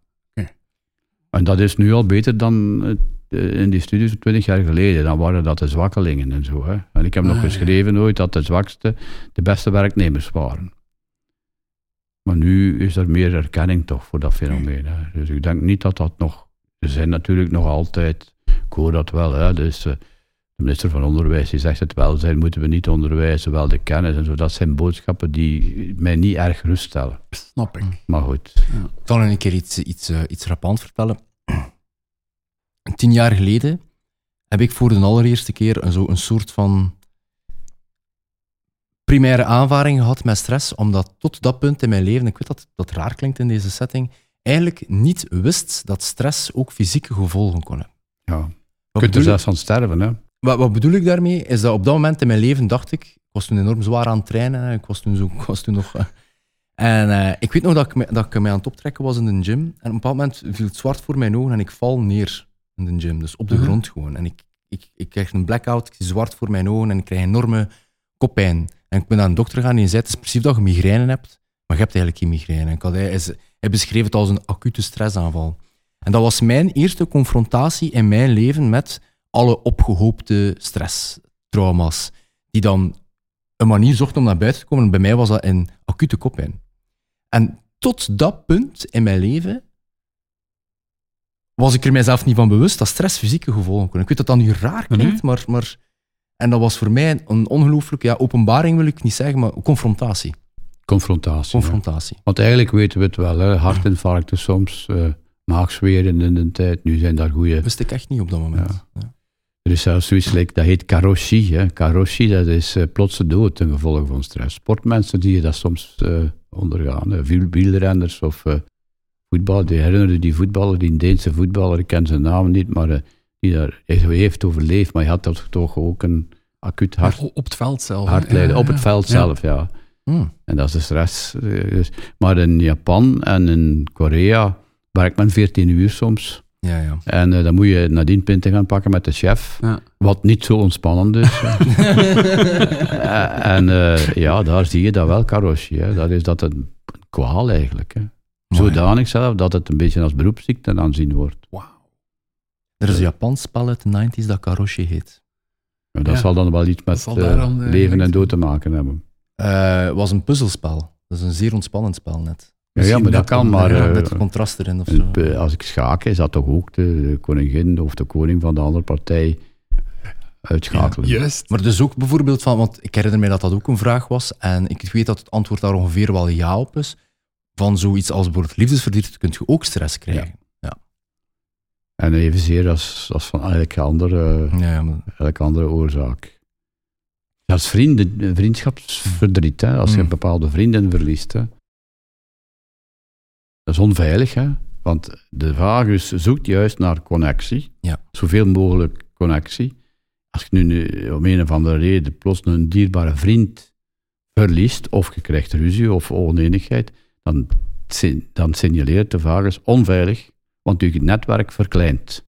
[1.35, 2.83] En dat is nu al beter dan
[3.29, 5.05] eh, in die studies van 20 jaar geleden.
[5.05, 6.65] Dan waren dat de zwakkelingen en zo.
[6.67, 6.77] Hè.
[6.93, 7.49] En ik heb nog Ah, ja.
[7.49, 8.95] geschreven ooit dat de zwakste
[9.33, 10.73] de beste werknemers waren.
[12.23, 14.87] Maar nu is er meer erkenning toch voor dat fenomeen.
[14.87, 15.19] Hè.
[15.21, 16.47] Dus ik denk niet dat dat nog...
[16.79, 18.35] Er zijn natuurlijk nog altijd...
[18.45, 19.55] Ik hoor dat wel, hè.
[19.55, 19.93] Dus, eh,
[20.65, 24.25] minister van Onderwijs die zegt het welzijn moeten we niet onderwijzen, wel de kennis en
[24.25, 24.35] zo.
[24.35, 27.21] Dat zijn boodschappen die mij niet erg geruststellen.
[27.31, 28.03] Snap ik.
[28.07, 28.53] Maar goed.
[28.75, 31.19] Ik zal een keer iets, iets, eh, iets rapant vertellen.
[32.97, 33.81] Tien jaar geleden
[34.49, 36.95] heb ik voor de allereerste keer een, zo een soort van
[39.05, 42.69] primaire aanvaring gehad met stress, omdat tot dat punt in mijn leven, ik weet dat
[42.75, 44.11] dat raar klinkt in deze setting,
[44.43, 47.97] eigenlijk niet wist dat stress ook fysieke gevolgen kon hebben.
[48.25, 48.49] Ja.
[48.93, 50.13] Je kunt er zelfs van sterven, hè.
[50.45, 51.43] Wat, wat bedoel ik daarmee?
[51.43, 54.07] Is dat op dat moment in mijn leven dacht ik, ik was toen enorm zwaar
[54.07, 55.95] aan het trainen, ik was toen, zo, ik was toen nog...
[55.95, 56.05] eh,
[56.75, 59.17] en eh, ik weet nog dat ik, me- dat ik mij aan het optrekken was
[59.17, 59.59] in de gym.
[59.61, 62.47] En op een bepaald moment viel het zwart voor mijn ogen en ik val neer
[62.77, 63.19] in de gym.
[63.19, 63.65] Dus op de Mhm.
[63.65, 64.17] grond gewoon.
[64.17, 67.05] En ik, ik, ik krijg een blackout, ik zie zwart voor mijn ogen en ik
[67.05, 67.69] krijg enorme
[68.17, 68.69] koppijn.
[68.89, 70.63] En ik ben naar een dokter gegaan en die zei, het is precies dat je
[70.63, 72.73] migraine hebt, maar je hebt eigenlijk geen migraine.
[72.73, 73.21] Ik had, hij,
[73.61, 75.57] hij beschreef het als een acute stressaanval.
[75.99, 79.01] En dat was mijn eerste confrontatie in mijn leven met
[79.35, 81.19] alle opgehoopte stress,
[81.49, 82.11] trauma's,
[82.51, 82.95] die dan
[83.57, 84.85] een manier zochten om naar buiten te komen.
[84.85, 86.61] En bij mij was dat een acute koppijn.
[87.29, 89.63] En tot dat punt in mijn leven
[91.55, 94.01] was ik er mijzelf niet van bewust dat stress fysieke gevolgen kon.
[94.01, 95.27] Ik weet dat dat nu raar klinkt, Mhm.
[95.27, 95.77] maar, maar...
[96.37, 100.35] En dat was voor mij een ongelooflijke ja, openbaring, wil ik niet zeggen, maar confrontatie.
[100.85, 101.59] Confrontatie.
[101.59, 101.65] ja.
[101.65, 102.17] Confrontatie.
[102.25, 103.55] Want eigenlijk weten we het wel, hè.
[103.57, 105.13] hartinfarcten soms, eh
[105.45, 106.85] maagzweren in de tijd.
[106.85, 107.63] Nu zijn daar goede.
[107.63, 108.71] Wist ik echt niet op dat moment.
[108.71, 109.01] Ja.
[109.01, 109.15] Ja.
[109.65, 111.53] Er is zelfs zoiets, like, dat heet karoshi.
[111.55, 111.67] Hè.
[111.67, 114.55] Karoshi, dat is eh, plotse dood ten gevolge van stress.
[114.55, 117.11] Sportmensen die dat soms eh, ondergaan.
[117.11, 117.23] hè.
[117.25, 118.55] Wiel- Wielrenners of eh
[119.29, 119.65] voetbal.
[119.65, 123.03] Die herinneren die voetballer, die Deense voetballer, ik ken zijn naam niet, maar
[123.41, 124.93] die daar heeft overleefd.
[124.93, 128.05] Maar hij had dat toch ook een acuut hart, Op het veld zelf.
[128.07, 128.11] hè?
[128.13, 128.49] hartlijden.
[128.55, 129.11] Ja, Op het veld Ja.
[129.13, 129.71] zelf, ja.
[130.05, 130.25] Hm.
[130.45, 131.35] En dat is de stress.
[132.19, 134.59] Maar in Japan en in Korea
[134.93, 136.43] werkt men 14 uur soms.
[136.65, 136.99] Ja, ja.
[137.05, 139.59] En eh, dan moet je nadien pinten gaan pakken met de chef.
[139.61, 139.81] Ja.
[139.99, 141.41] Wat niet zo ontspannend is.
[143.05, 145.79] Eh, en eh, ja, daar zie je dat wel, Karoshi.
[145.79, 145.95] Hè.
[145.95, 146.71] Dat is dat een
[147.11, 147.95] kwaal eigenlijk.
[147.95, 148.01] Hè.
[148.49, 151.37] Zodanig zelf dat het een beetje als beroepsziekte aanzien wordt.
[152.77, 155.23] Er is een Japans spel uit de 90s dat Karoshi heet.
[155.91, 156.21] Maar dat Ja.
[156.21, 157.07] zal dan wel iets met
[157.59, 159.05] leven en dood te maken hebben.
[159.35, 160.93] Eh, Het was een puzzelspel.
[161.09, 162.54] Dat is een zeer ontspannend spel net.
[162.77, 165.21] Ja, ja, maar dat kan, maar ja, eh, met contrast erin of en, zo.
[165.21, 168.55] eh, als ik schaak, is dat toch ook de, de koningin of de koning van
[168.55, 169.39] de andere partij
[170.41, 171.09] uitschakelen.
[171.09, 171.49] Juist.
[171.51, 174.37] Maar dus ook bijvoorbeeld van, want ik herinner me dat dat ook een vraag was,
[174.39, 176.97] en ik weet dat het antwoord daar ongeveer wel ja op is.
[177.55, 180.39] Van zoiets als bijvoorbeeld liefdesverdriet kun je ook stress krijgen.
[181.95, 186.39] En evenzeer als, als van elke andere, Ja, ja, maar- elke andere oorzaak.
[187.45, 190.03] Ja, als vrienden, vriendschapsverdriet, hè, als je Mm.
[190.03, 191.33] een bepaalde vrienden verliest.
[191.33, 191.43] Hè.
[193.75, 194.51] Is onveilig, hè?
[194.83, 197.71] want de vagus zoekt juist naar connectie.
[197.81, 198.01] Ja.
[198.11, 199.77] Zoveel mogelijk connectie.
[200.31, 203.75] Als je nu, om een of andere reden plots een dierbare vriend
[204.41, 207.49] verliest, of je krijgt ruzie of oneenigheid, dan,
[208.33, 210.31] dan signaleert de vagus onveilig,
[210.63, 212.27] want je netwerk verkleint.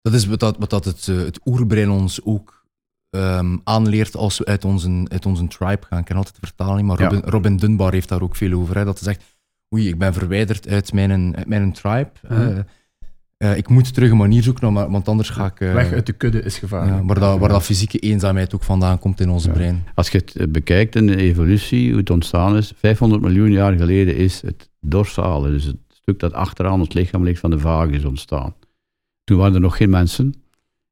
[0.00, 2.66] Dat is wat, dat, wat dat het, eh, het oerbrein ons ook
[3.10, 5.98] ehm, aanleert als we uit onze, uit onze tribe gaan.
[5.98, 7.20] Ik ken altijd de vertaling, maar Ja.
[7.24, 8.76] Robin Dunbar heeft daar ook veel over.
[8.76, 9.31] Hè, dat hij zegt,
[9.72, 12.10] oei, ik ben verwijderd uit mijn, uit mijn tribe.
[12.28, 12.36] Ja.
[12.50, 12.58] Eh,
[13.50, 15.60] eh, ik moet terug een manier zoeken, want anders ga ik...
[15.60, 16.96] eh, Weg uit de kudde is gevaarlijk.
[16.96, 19.54] ja, waar, dat, waar dat fysieke eenzaamheid ook vandaan komt in onze Ja.
[19.54, 19.84] brein.
[19.94, 23.76] Als je het eh, bekijkt in de evolutie, hoe het ontstaan is, 500 miljoen jaar
[23.76, 28.04] geleden is het dorsale, dus het stuk dat achteraan het lichaam ligt van de vagus
[28.04, 28.54] ontstaan.
[29.24, 30.34] Toen waren er nog geen mensen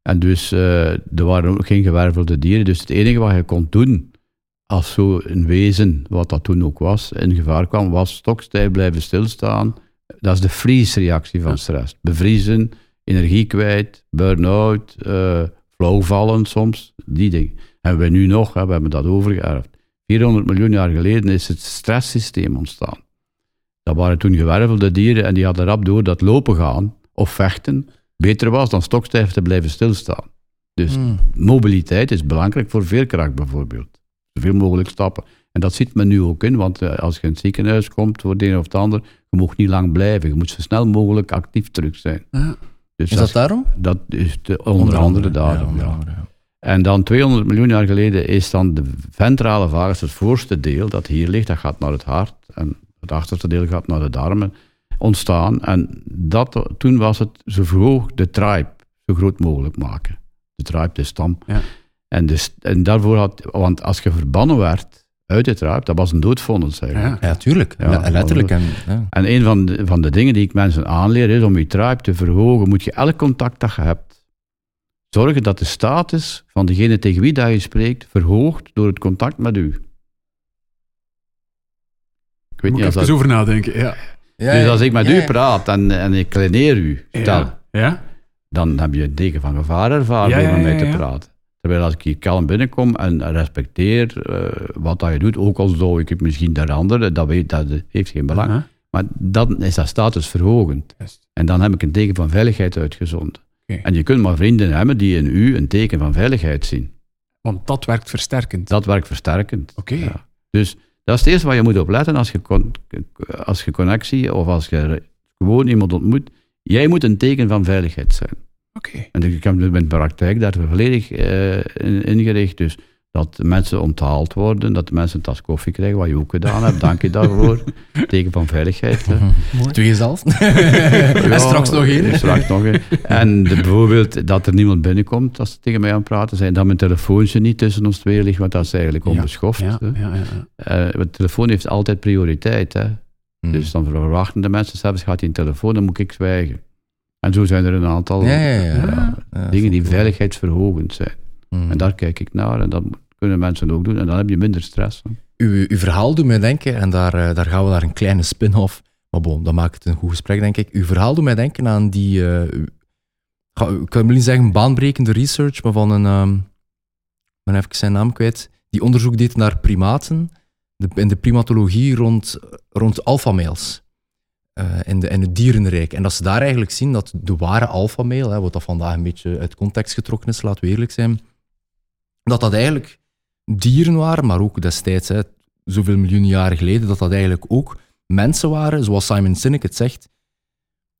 [0.02, 2.64] en dus eh, er waren ook geen gewervelde dieren.
[2.64, 4.09] Dus het enige wat je kon doen
[4.70, 9.02] als zo een wezen, wat dat toen ook was, in gevaar kwam, was stokstijf blijven
[9.02, 9.74] stilstaan.
[10.18, 11.96] Dat is de freeze-reactie van stress.
[12.02, 12.70] Bevriezen,
[13.04, 17.58] energie kwijt, burn-out, eh flauwvallen soms, die dingen.
[17.80, 19.68] En we nu nog, hè, we hebben dat overgeërfd.
[20.06, 22.98] 400 miljoen jaar geleden is het stresssysteem ontstaan.
[23.82, 27.88] Dat waren toen gewervelde dieren en die hadden rap door dat lopen gaan of vechten
[28.16, 30.30] beter was dan stokstijf te blijven stilstaan.
[30.74, 31.18] Dus Hmm.
[31.34, 33.99] mobiliteit is belangrijk voor veerkracht bijvoorbeeld.
[34.40, 35.24] Zoveel mogelijk stappen.
[35.52, 38.20] En dat ziet men nu ook in, want eh, als je in het ziekenhuis komt
[38.20, 39.00] voor het een of het ander,
[39.30, 40.28] je mag niet lang blijven.
[40.28, 42.24] Je moet zo snel mogelijk actief terug zijn.
[42.30, 42.56] Ja.
[42.96, 43.66] Dus Is dat daarom?
[43.76, 45.62] dat is de, onder, andere daarom.
[45.62, 45.92] Ja, onder ja.
[45.92, 46.26] andere, ja.
[46.58, 51.06] En dan 200 miljoen jaar geleden is dan de ventrale vagus, het voorste deel dat
[51.06, 52.34] hier ligt, dat gaat naar het hart.
[52.54, 54.54] En het achterste deel gaat naar de darmen
[54.98, 55.60] ontstaan.
[55.60, 58.70] En dat, toen was het zo vroeg de tribe
[59.06, 60.18] zo groot mogelijk maken.
[60.54, 61.38] De tribe, de stam.
[61.46, 61.60] Ja.
[62.14, 66.12] En, dus, en daarvoor had, want als je verbannen werd uit de tribe, dat was
[66.12, 67.22] een doodvonnis eigenlijk.
[67.22, 67.28] Ja.
[67.28, 67.74] Ja, tuurlijk.
[67.78, 68.50] Ja, Le- letterlijk.
[68.50, 69.06] En, ja.
[69.10, 72.02] En een van de, van de dingen die ik mensen aanleer is om je tribe
[72.02, 74.24] te verhogen, moet je elk contact dat je hebt,
[75.08, 79.38] zorgen dat de status van degene tegen wie dat je spreekt verhoogt door het contact
[79.38, 79.66] met u.
[82.54, 83.10] Ik weet Moet niet ik even dat...
[83.10, 83.78] over nadenken.
[83.78, 83.94] Ja.
[84.36, 87.58] Ja, Dus als ik met ja, u praat en, en ik kleineer u, stel, Ja.
[87.70, 88.02] ja?
[88.48, 91.30] dan heb je een teken van gevaar ervaren ja, met mij ja, te praten.
[91.60, 95.68] Terwijl als ik hier kalm binnenkom en respecteer eh, wat dat je doet, ook al
[95.68, 98.62] zou ik het misschien de andere, dat, weet, dat heeft geen belang.
[98.90, 100.94] Maar dan is dat statusverhogend.
[100.98, 101.28] Juist.
[101.32, 103.42] En dan heb ik een teken van veiligheid uitgezonden.
[103.66, 106.92] En je kunt maar vrienden hebben die in u een teken van veiligheid zien.
[107.40, 108.68] Want dat werkt versterkend.
[108.68, 109.72] Dat werkt versterkend.
[109.76, 109.94] Oké.
[109.94, 110.26] Ja.
[110.50, 112.40] Dus dat is het eerste waar je moet op letten als je,
[113.44, 115.02] als je connectie of als je
[115.38, 116.30] gewoon iemand ontmoet.
[116.62, 118.30] Jij moet een teken van veiligheid zijn.
[118.86, 119.04] Oké.
[119.12, 122.56] En ik heb mijn praktijk daar volledig eh, in- ingericht.
[122.56, 122.76] Dus
[123.10, 126.64] dat mensen onthaald worden, dat de mensen een tas koffie krijgen, wat je ook gedaan
[126.64, 126.80] hebt.
[126.80, 127.62] Dank je daarvoor.
[128.08, 129.06] Teken van veiligheid.
[129.06, 129.16] hè.
[129.72, 130.22] Doe je zelf?
[130.40, 132.16] Ja, en straks nog één.
[132.16, 132.80] Straks nog één.
[133.02, 136.52] En de- bijvoorbeeld dat er niemand binnenkomt als ze tegen mij aan het praten zijn,
[136.52, 139.60] dat mijn telefoontje niet tussen ons twee ligt, want dat is eigenlijk onbeschoft.
[139.60, 139.86] Ja, hè.
[140.00, 140.86] ja, ja, ja.
[140.86, 142.72] Eh, de telefoon heeft altijd prioriteit.
[142.72, 142.84] Hè.
[143.40, 143.52] Hmm.
[143.52, 146.60] Dus dan verwachten de mensen zelfs, gaat hij een telefoon, dan moet ik zwijgen.
[147.20, 149.14] En zo zijn er een aantal ja, ja,
[149.50, 151.12] dingen die veiligheidsverhogend zijn.
[151.48, 151.70] Hmm.
[151.70, 152.82] En daar kijk ik naar en dat
[153.18, 153.98] kunnen mensen ook doen.
[153.98, 155.02] En dan heb je minder stress.
[155.36, 158.22] uw, uw verhaal doet mij denken, en daar, eh, daar gaan we naar een kleine
[158.22, 158.82] spin-off.
[159.10, 160.68] Maar bon, dat maakt het een goed gesprek, denk ik.
[160.72, 162.66] Uw verhaal doet mij denken aan die, u-
[163.52, 166.42] ga- ik wil niet zeggen baanbrekende research, maar van een, ik
[167.44, 170.30] ben even zijn naam kwijt, die onderzoek deed naar primaten,
[170.76, 172.38] de, in de primatologie rond,
[172.70, 173.82] rond alphamales.
[174.60, 175.92] Eh in, de, in het dierenrijk.
[175.92, 177.66] En dat ze daar eigenlijk zien dat de ware
[178.06, 181.20] hè, wat dat vandaag een beetje uit context getrokken is, laten we eerlijk zijn,
[182.22, 182.98] dat dat eigenlijk
[183.44, 185.20] dieren waren, maar ook destijds, hè,
[185.64, 190.08] zoveel miljoenen jaren geleden, dat dat eigenlijk ook mensen waren, zoals Simon Sinek het zegt,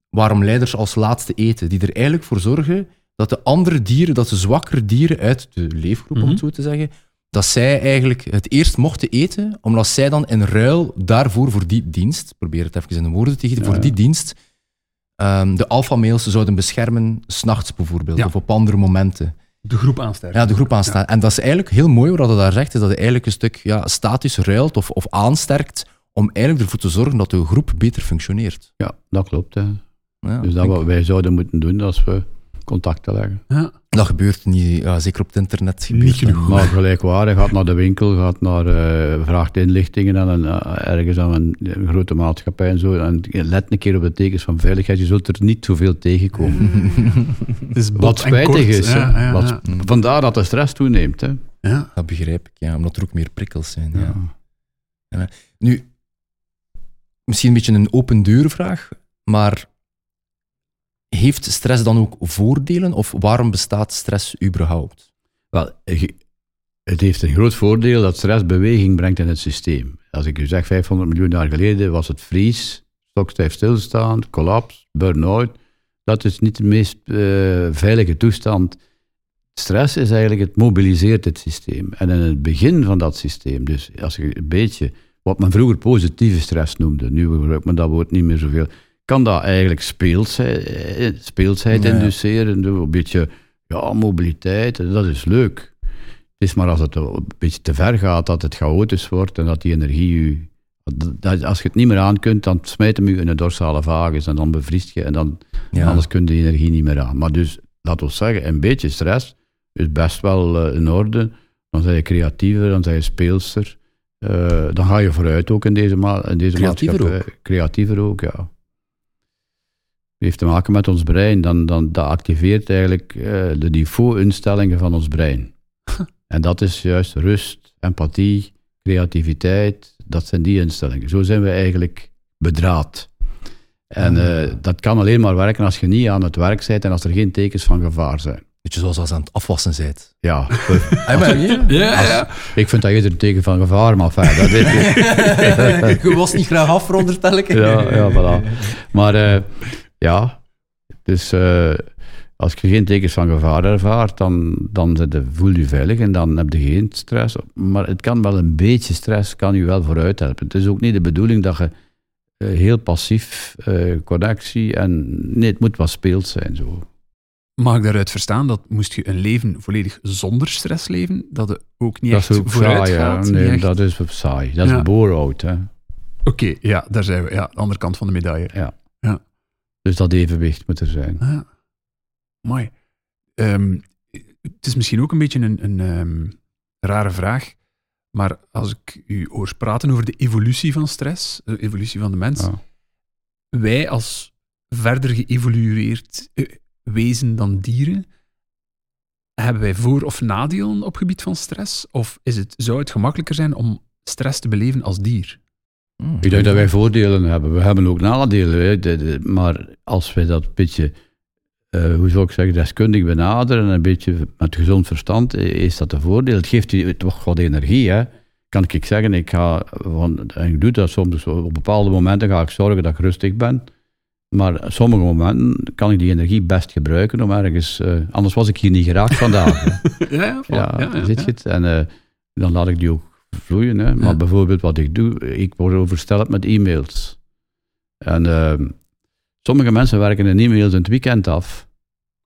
[0.08, 4.28] waarom leiders als laatste eten, die er eigenlijk voor zorgen dat de andere dieren, dat
[4.28, 6.30] de zwakkere dieren uit de leefgroep, om Mhm.
[6.30, 6.90] het zo te zeggen,
[7.30, 11.90] dat zij eigenlijk het eerst mochten eten, omdat zij dan in ruil daarvoor, voor die
[11.90, 14.34] dienst, probeer het even in de woorden te gieten, Ja, voor die dienst,
[15.14, 19.34] ehm, de alfamales zouden beschermen, s'nachts bijvoorbeeld, of op andere momenten.
[19.60, 20.40] De groep aansterken.
[20.40, 21.04] Ja, de groep aanstaan.
[21.04, 23.32] En dat is eigenlijk heel mooi wat hij daar zegt, is dat hij eigenlijk een
[23.32, 27.72] stuk ja, statisch ruilt of, of aansterkt om eigenlijk ervoor te zorgen dat de groep
[27.76, 28.72] beter functioneert.
[28.76, 29.54] Ja, dat klopt.
[29.54, 29.64] Hè.
[30.18, 32.22] Ja, dus dat wat wij zouden moeten doen als we
[32.64, 33.42] contacten leggen.
[33.48, 33.72] Ja.
[33.96, 35.84] Dat gebeurt niet, ja, zeker op het internet.
[35.84, 36.48] gebeurt Niet genoeg.
[36.48, 41.18] Maar gelijkwaardig, gaat naar de winkel, gaat naar, eh, vraagt inlichtingen aan een, eh, ergens
[41.18, 42.94] aan een, een grote maatschappij en zo.
[42.98, 46.70] En let een keer op de tekens van veiligheid, je zult er niet zoveel tegenkomen.
[47.92, 48.58] Wat spijtig kort.
[48.66, 48.92] is.
[48.92, 48.98] hè.
[48.98, 49.60] Ja, ja, Wat- ja.
[49.84, 51.20] Vandaar dat de stress toeneemt.
[51.20, 51.30] Hè.
[51.60, 51.90] Ja.
[51.94, 53.92] Dat begrijp ik, ja, omdat er ook meer prikkels zijn.
[53.94, 54.14] Ja.
[55.08, 55.28] Ja.
[55.58, 55.90] Nu,
[57.24, 58.88] misschien een beetje een open deurvraag,
[59.24, 59.64] maar
[61.16, 65.12] heeft stress dan ook voordelen of waarom bestaat stress überhaupt?
[65.48, 65.70] Wel,
[66.82, 69.98] het heeft een groot voordeel dat stress beweging brengt in het systeem.
[70.10, 75.58] Als ik u zeg, 500 miljoen jaar geleden was het vries, stokstijf stilstaan, collapse, burn-out.
[76.04, 77.16] Dat is niet de meest eh,
[77.70, 78.76] veilige toestand.
[79.54, 81.88] Stress is eigenlijk, het mobiliseert het systeem.
[81.92, 84.92] En in het begin van dat systeem, dus als je een beetje,
[85.22, 88.66] wat men vroeger positieve stress noemde, nu gebruikt men dat woord niet meer zoveel,
[89.10, 91.94] kan dat eigenlijk speelsheid, eh, speelsheid Ja, ja.
[91.94, 93.28] induceren, een beetje
[93.66, 95.74] ja, mobiliteit, en dat is leuk.
[95.80, 99.46] Het is maar als het een beetje te ver gaat, dat het chaotisch wordt en
[99.46, 100.48] dat die energie u...
[101.42, 104.26] Als je het niet meer aan kunt, dan smijt hem u in de dorsale vagus
[104.26, 105.38] en dan bevriest je en dan,
[105.70, 105.86] Ja.
[105.88, 107.18] anders kun je die energie niet meer aan.
[107.18, 109.34] Maar dus, laten we zeggen, een beetje stress
[109.72, 111.30] is best wel eh, in orde.
[111.70, 113.76] Dan ben je creatiever, dan ben je speelster.
[114.18, 117.34] Eh, dan ga je vooruit ook in deze, ma in deze Creatiever maatschappij.
[117.42, 118.48] Creatiever ook, ja.
[120.24, 121.40] Heeft te maken met ons brein.
[121.40, 123.22] Dan, dan, dat activeert eigenlijk eh,
[123.56, 125.52] de niveau-instellingen van ons brein.
[126.26, 128.52] en dat is juist rust, empathie,
[128.82, 129.94] creativiteit.
[130.06, 131.08] Dat zijn die instellingen.
[131.08, 133.08] Zo zijn we eigenlijk bedraad.
[133.86, 134.42] En Ah.
[134.42, 137.04] eh, dat kan alleen maar werken als je niet aan het werk bent en als
[137.04, 138.42] er geen tekens van gevaar zijn.
[138.62, 140.14] Beetje zoals als je aan het afwassen bent.
[140.20, 140.46] Ja,
[141.06, 141.64] Ah, ja.
[141.68, 142.28] Ja, ja.
[142.54, 146.02] ik vind dat eerder een teken van gevaar, maar fijn, dat weet ik.
[146.10, 147.52] Je was niet graag af, veronderstel ik.
[147.52, 148.46] Ja, ja, voilà.
[148.92, 149.40] Maar eh,
[150.04, 150.40] ja,
[151.02, 151.32] dus
[152.36, 156.36] als je geen tekens van gevaar ervaart, dan, dan je- voel je veilig en dan
[156.36, 157.36] heb je geen stress.
[157.54, 160.44] Maar het kan wel een beetje stress, kan je wel vooruit helpen.
[160.44, 161.70] Het is ook niet de bedoeling dat je
[162.36, 166.56] eh, heel passief eh, connectie en nee, het moet wat speels zijn.
[166.56, 166.82] Zo.
[167.54, 171.64] Mag ik daaruit verstaan dat moest je een leven volledig zonder stress leven, dat het
[171.78, 173.30] ook niet dat echt ook vooruit saai, gaat?
[173.30, 173.60] Nee, echt?
[173.62, 174.52] dat is saai.
[174.54, 174.82] Dat is Ja.
[174.82, 175.54] bore-out, hè.
[176.24, 177.30] Oké, ja, daar zijn we.
[177.34, 178.48] Ja, de andere kant van de medaille.
[179.82, 181.20] Dus dat evenwicht moet er zijn.
[181.20, 181.40] Ah,
[182.40, 182.70] mooi.
[183.34, 183.78] Ehm,
[184.42, 186.30] het is misschien ook een beetje een, een ehm,
[186.80, 187.54] rare vraag,
[188.10, 192.16] maar als ik u hoor praten over de evolutie van stress, de evolutie van de
[192.16, 192.62] mens, Ja.
[193.48, 194.32] wij als
[194.68, 198.06] verder geëvolueerd eh, wezen dan dieren,
[199.34, 201.86] hebben wij voor- of nadelen op gebied van stress?
[201.90, 205.40] Of is het, zou het gemakkelijker zijn om stress te beleven als dier?
[206.20, 207.54] Ik denk dat wij voordelen hebben.
[207.54, 208.60] We hebben ook nadelen.
[208.66, 208.78] Hè.
[208.78, 210.92] De- de- maar als wij dat een beetje,
[211.70, 215.76] eh, hoe zou ik zeggen, deskundig benaderen en een beetje met gezond verstand, eh, is
[215.76, 216.36] dat een voordeel.
[216.36, 217.90] Het geeft je toch wat energie.
[217.90, 218.02] Hè.
[218.48, 222.40] Kan ik zeggen, ik ga, van, en ik doe dat soms, op bepaalde momenten ga
[222.40, 223.64] ik zorgen dat ik rustig ben.
[224.28, 228.48] Maar op sommige momenten kan ik die energie best gebruiken om ergens, eh, anders was
[228.48, 229.64] ik hier niet geraakt vandaag.
[229.64, 230.16] hè.
[230.16, 231.46] Ja, Ja, zit je het?
[231.46, 231.88] En
[232.34, 233.02] dan laat ik die ook
[233.36, 233.78] vloeien.
[233.78, 233.94] Hè.
[233.94, 234.14] Maar Ja.
[234.16, 237.18] bijvoorbeeld wat ik doe, ik word oversteld met e-mails.
[237.98, 238.68] En ehm,
[239.42, 241.68] sommige mensen werken hun e-mails in het weekend af,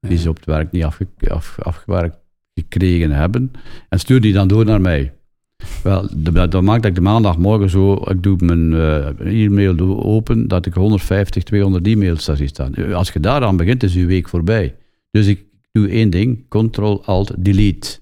[0.00, 2.16] die ze op het werk niet afge- af- afgewerkt
[2.54, 3.50] gekregen hebben,
[3.88, 5.12] en stuur die dan door naar mij.
[5.82, 10.48] Wel, dat, dat maakt dat ik de maandagmorgen zo, ik doe mijn eh, e-mail open,
[10.48, 12.92] dat ik 150, 200 e-mails daar zie staan.
[12.92, 14.76] Als je daaraan begint, is je week voorbij.
[15.10, 17.98] Dus ik doe één ding, Ctrl-Alt-Delete.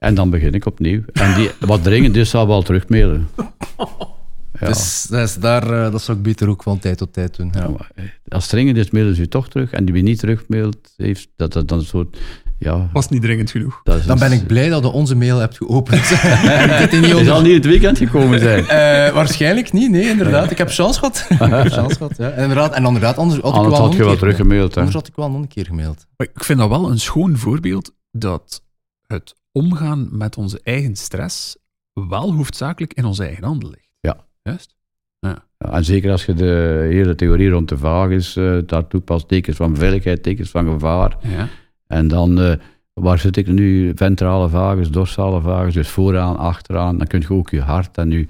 [0.00, 1.02] En dan begin ik opnieuw.
[1.12, 3.28] En die, wat dringend is, zal wel terugmailen.
[3.36, 3.48] Ja.
[4.68, 7.50] Dus dat, is daar, eh, dat zou ik beter ook van tijd tot tijd doen.
[7.54, 7.60] Ja.
[7.60, 9.70] Ja, maar, eh, als het dringend is, mailen ze je toch terug.
[9.70, 12.18] En die wie niet terugmailt, heeft dat, dat dan een soort...
[12.58, 13.80] Ja, Was niet dringend genoeg.
[13.84, 16.10] dat is Dan ben een- ik blij dat je onze mail hebt geopend.
[16.22, 18.66] en dit in niet Je onder- zal niet het weekend gekomen zijn.
[18.80, 20.50] Eh, waarschijnlijk niet, nee, inderdaad.
[20.50, 21.26] Ik heb chance gehad.
[21.28, 22.30] ik heb chance gehad, ja.
[22.30, 24.76] En inderdaad, en inderdaad, anders had ik wel had nog je een wel teruggemaild.
[24.76, 26.06] Anders had ik wel nog een keer gemaild.
[26.16, 28.62] Maar ik vind dat wel een schoon voorbeeld dat
[29.06, 31.56] het omgaan met onze eigen stress
[31.92, 33.90] wel hoofdzakelijk in onze eigen handen ligt.
[34.00, 34.26] Ja.
[34.42, 34.74] Juist?
[35.18, 35.44] Ja.
[35.58, 39.56] Ja, en zeker als je de hele theorie rond de vagus uh, daar toepast, tekens
[39.56, 41.16] van veiligheid, tekens van gevaar.
[41.22, 41.48] Ja.
[41.86, 42.54] En dan, uh,
[42.92, 43.92] waar zit ik nu?
[43.94, 46.98] Ventrale vagus, dorsale vagus, dus vooraan, achteraan.
[46.98, 48.26] Dan kun je ook je hart en je,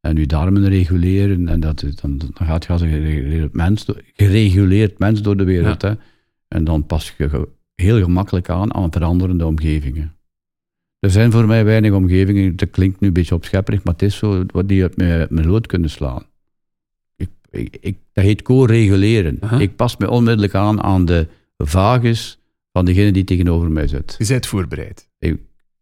[0.00, 1.48] en je darmen reguleren.
[1.48, 5.82] En dat, dan, dan gaat je als een gereguleerd mens, gereguleerd mens door de wereld.
[5.82, 5.88] Ja.
[5.88, 5.94] Hè?
[6.48, 10.13] En dan pas je heel gemakkelijk aan aan veranderende omgevingen.
[11.04, 14.16] Er zijn voor mij weinig omgevingen, dat klinkt nu een beetje opschepperig, maar het is
[14.16, 16.22] zo, wat die uit mijn, mijn lood kunnen slaan.
[17.16, 19.38] Ik, ik, ik, dat heet co-reguleren.
[19.58, 21.26] Ik pas me onmiddellijk aan aan de
[21.58, 22.38] vagus
[22.72, 24.14] van degene die tegenover mij zit.
[24.18, 25.08] Je bent voorbereid.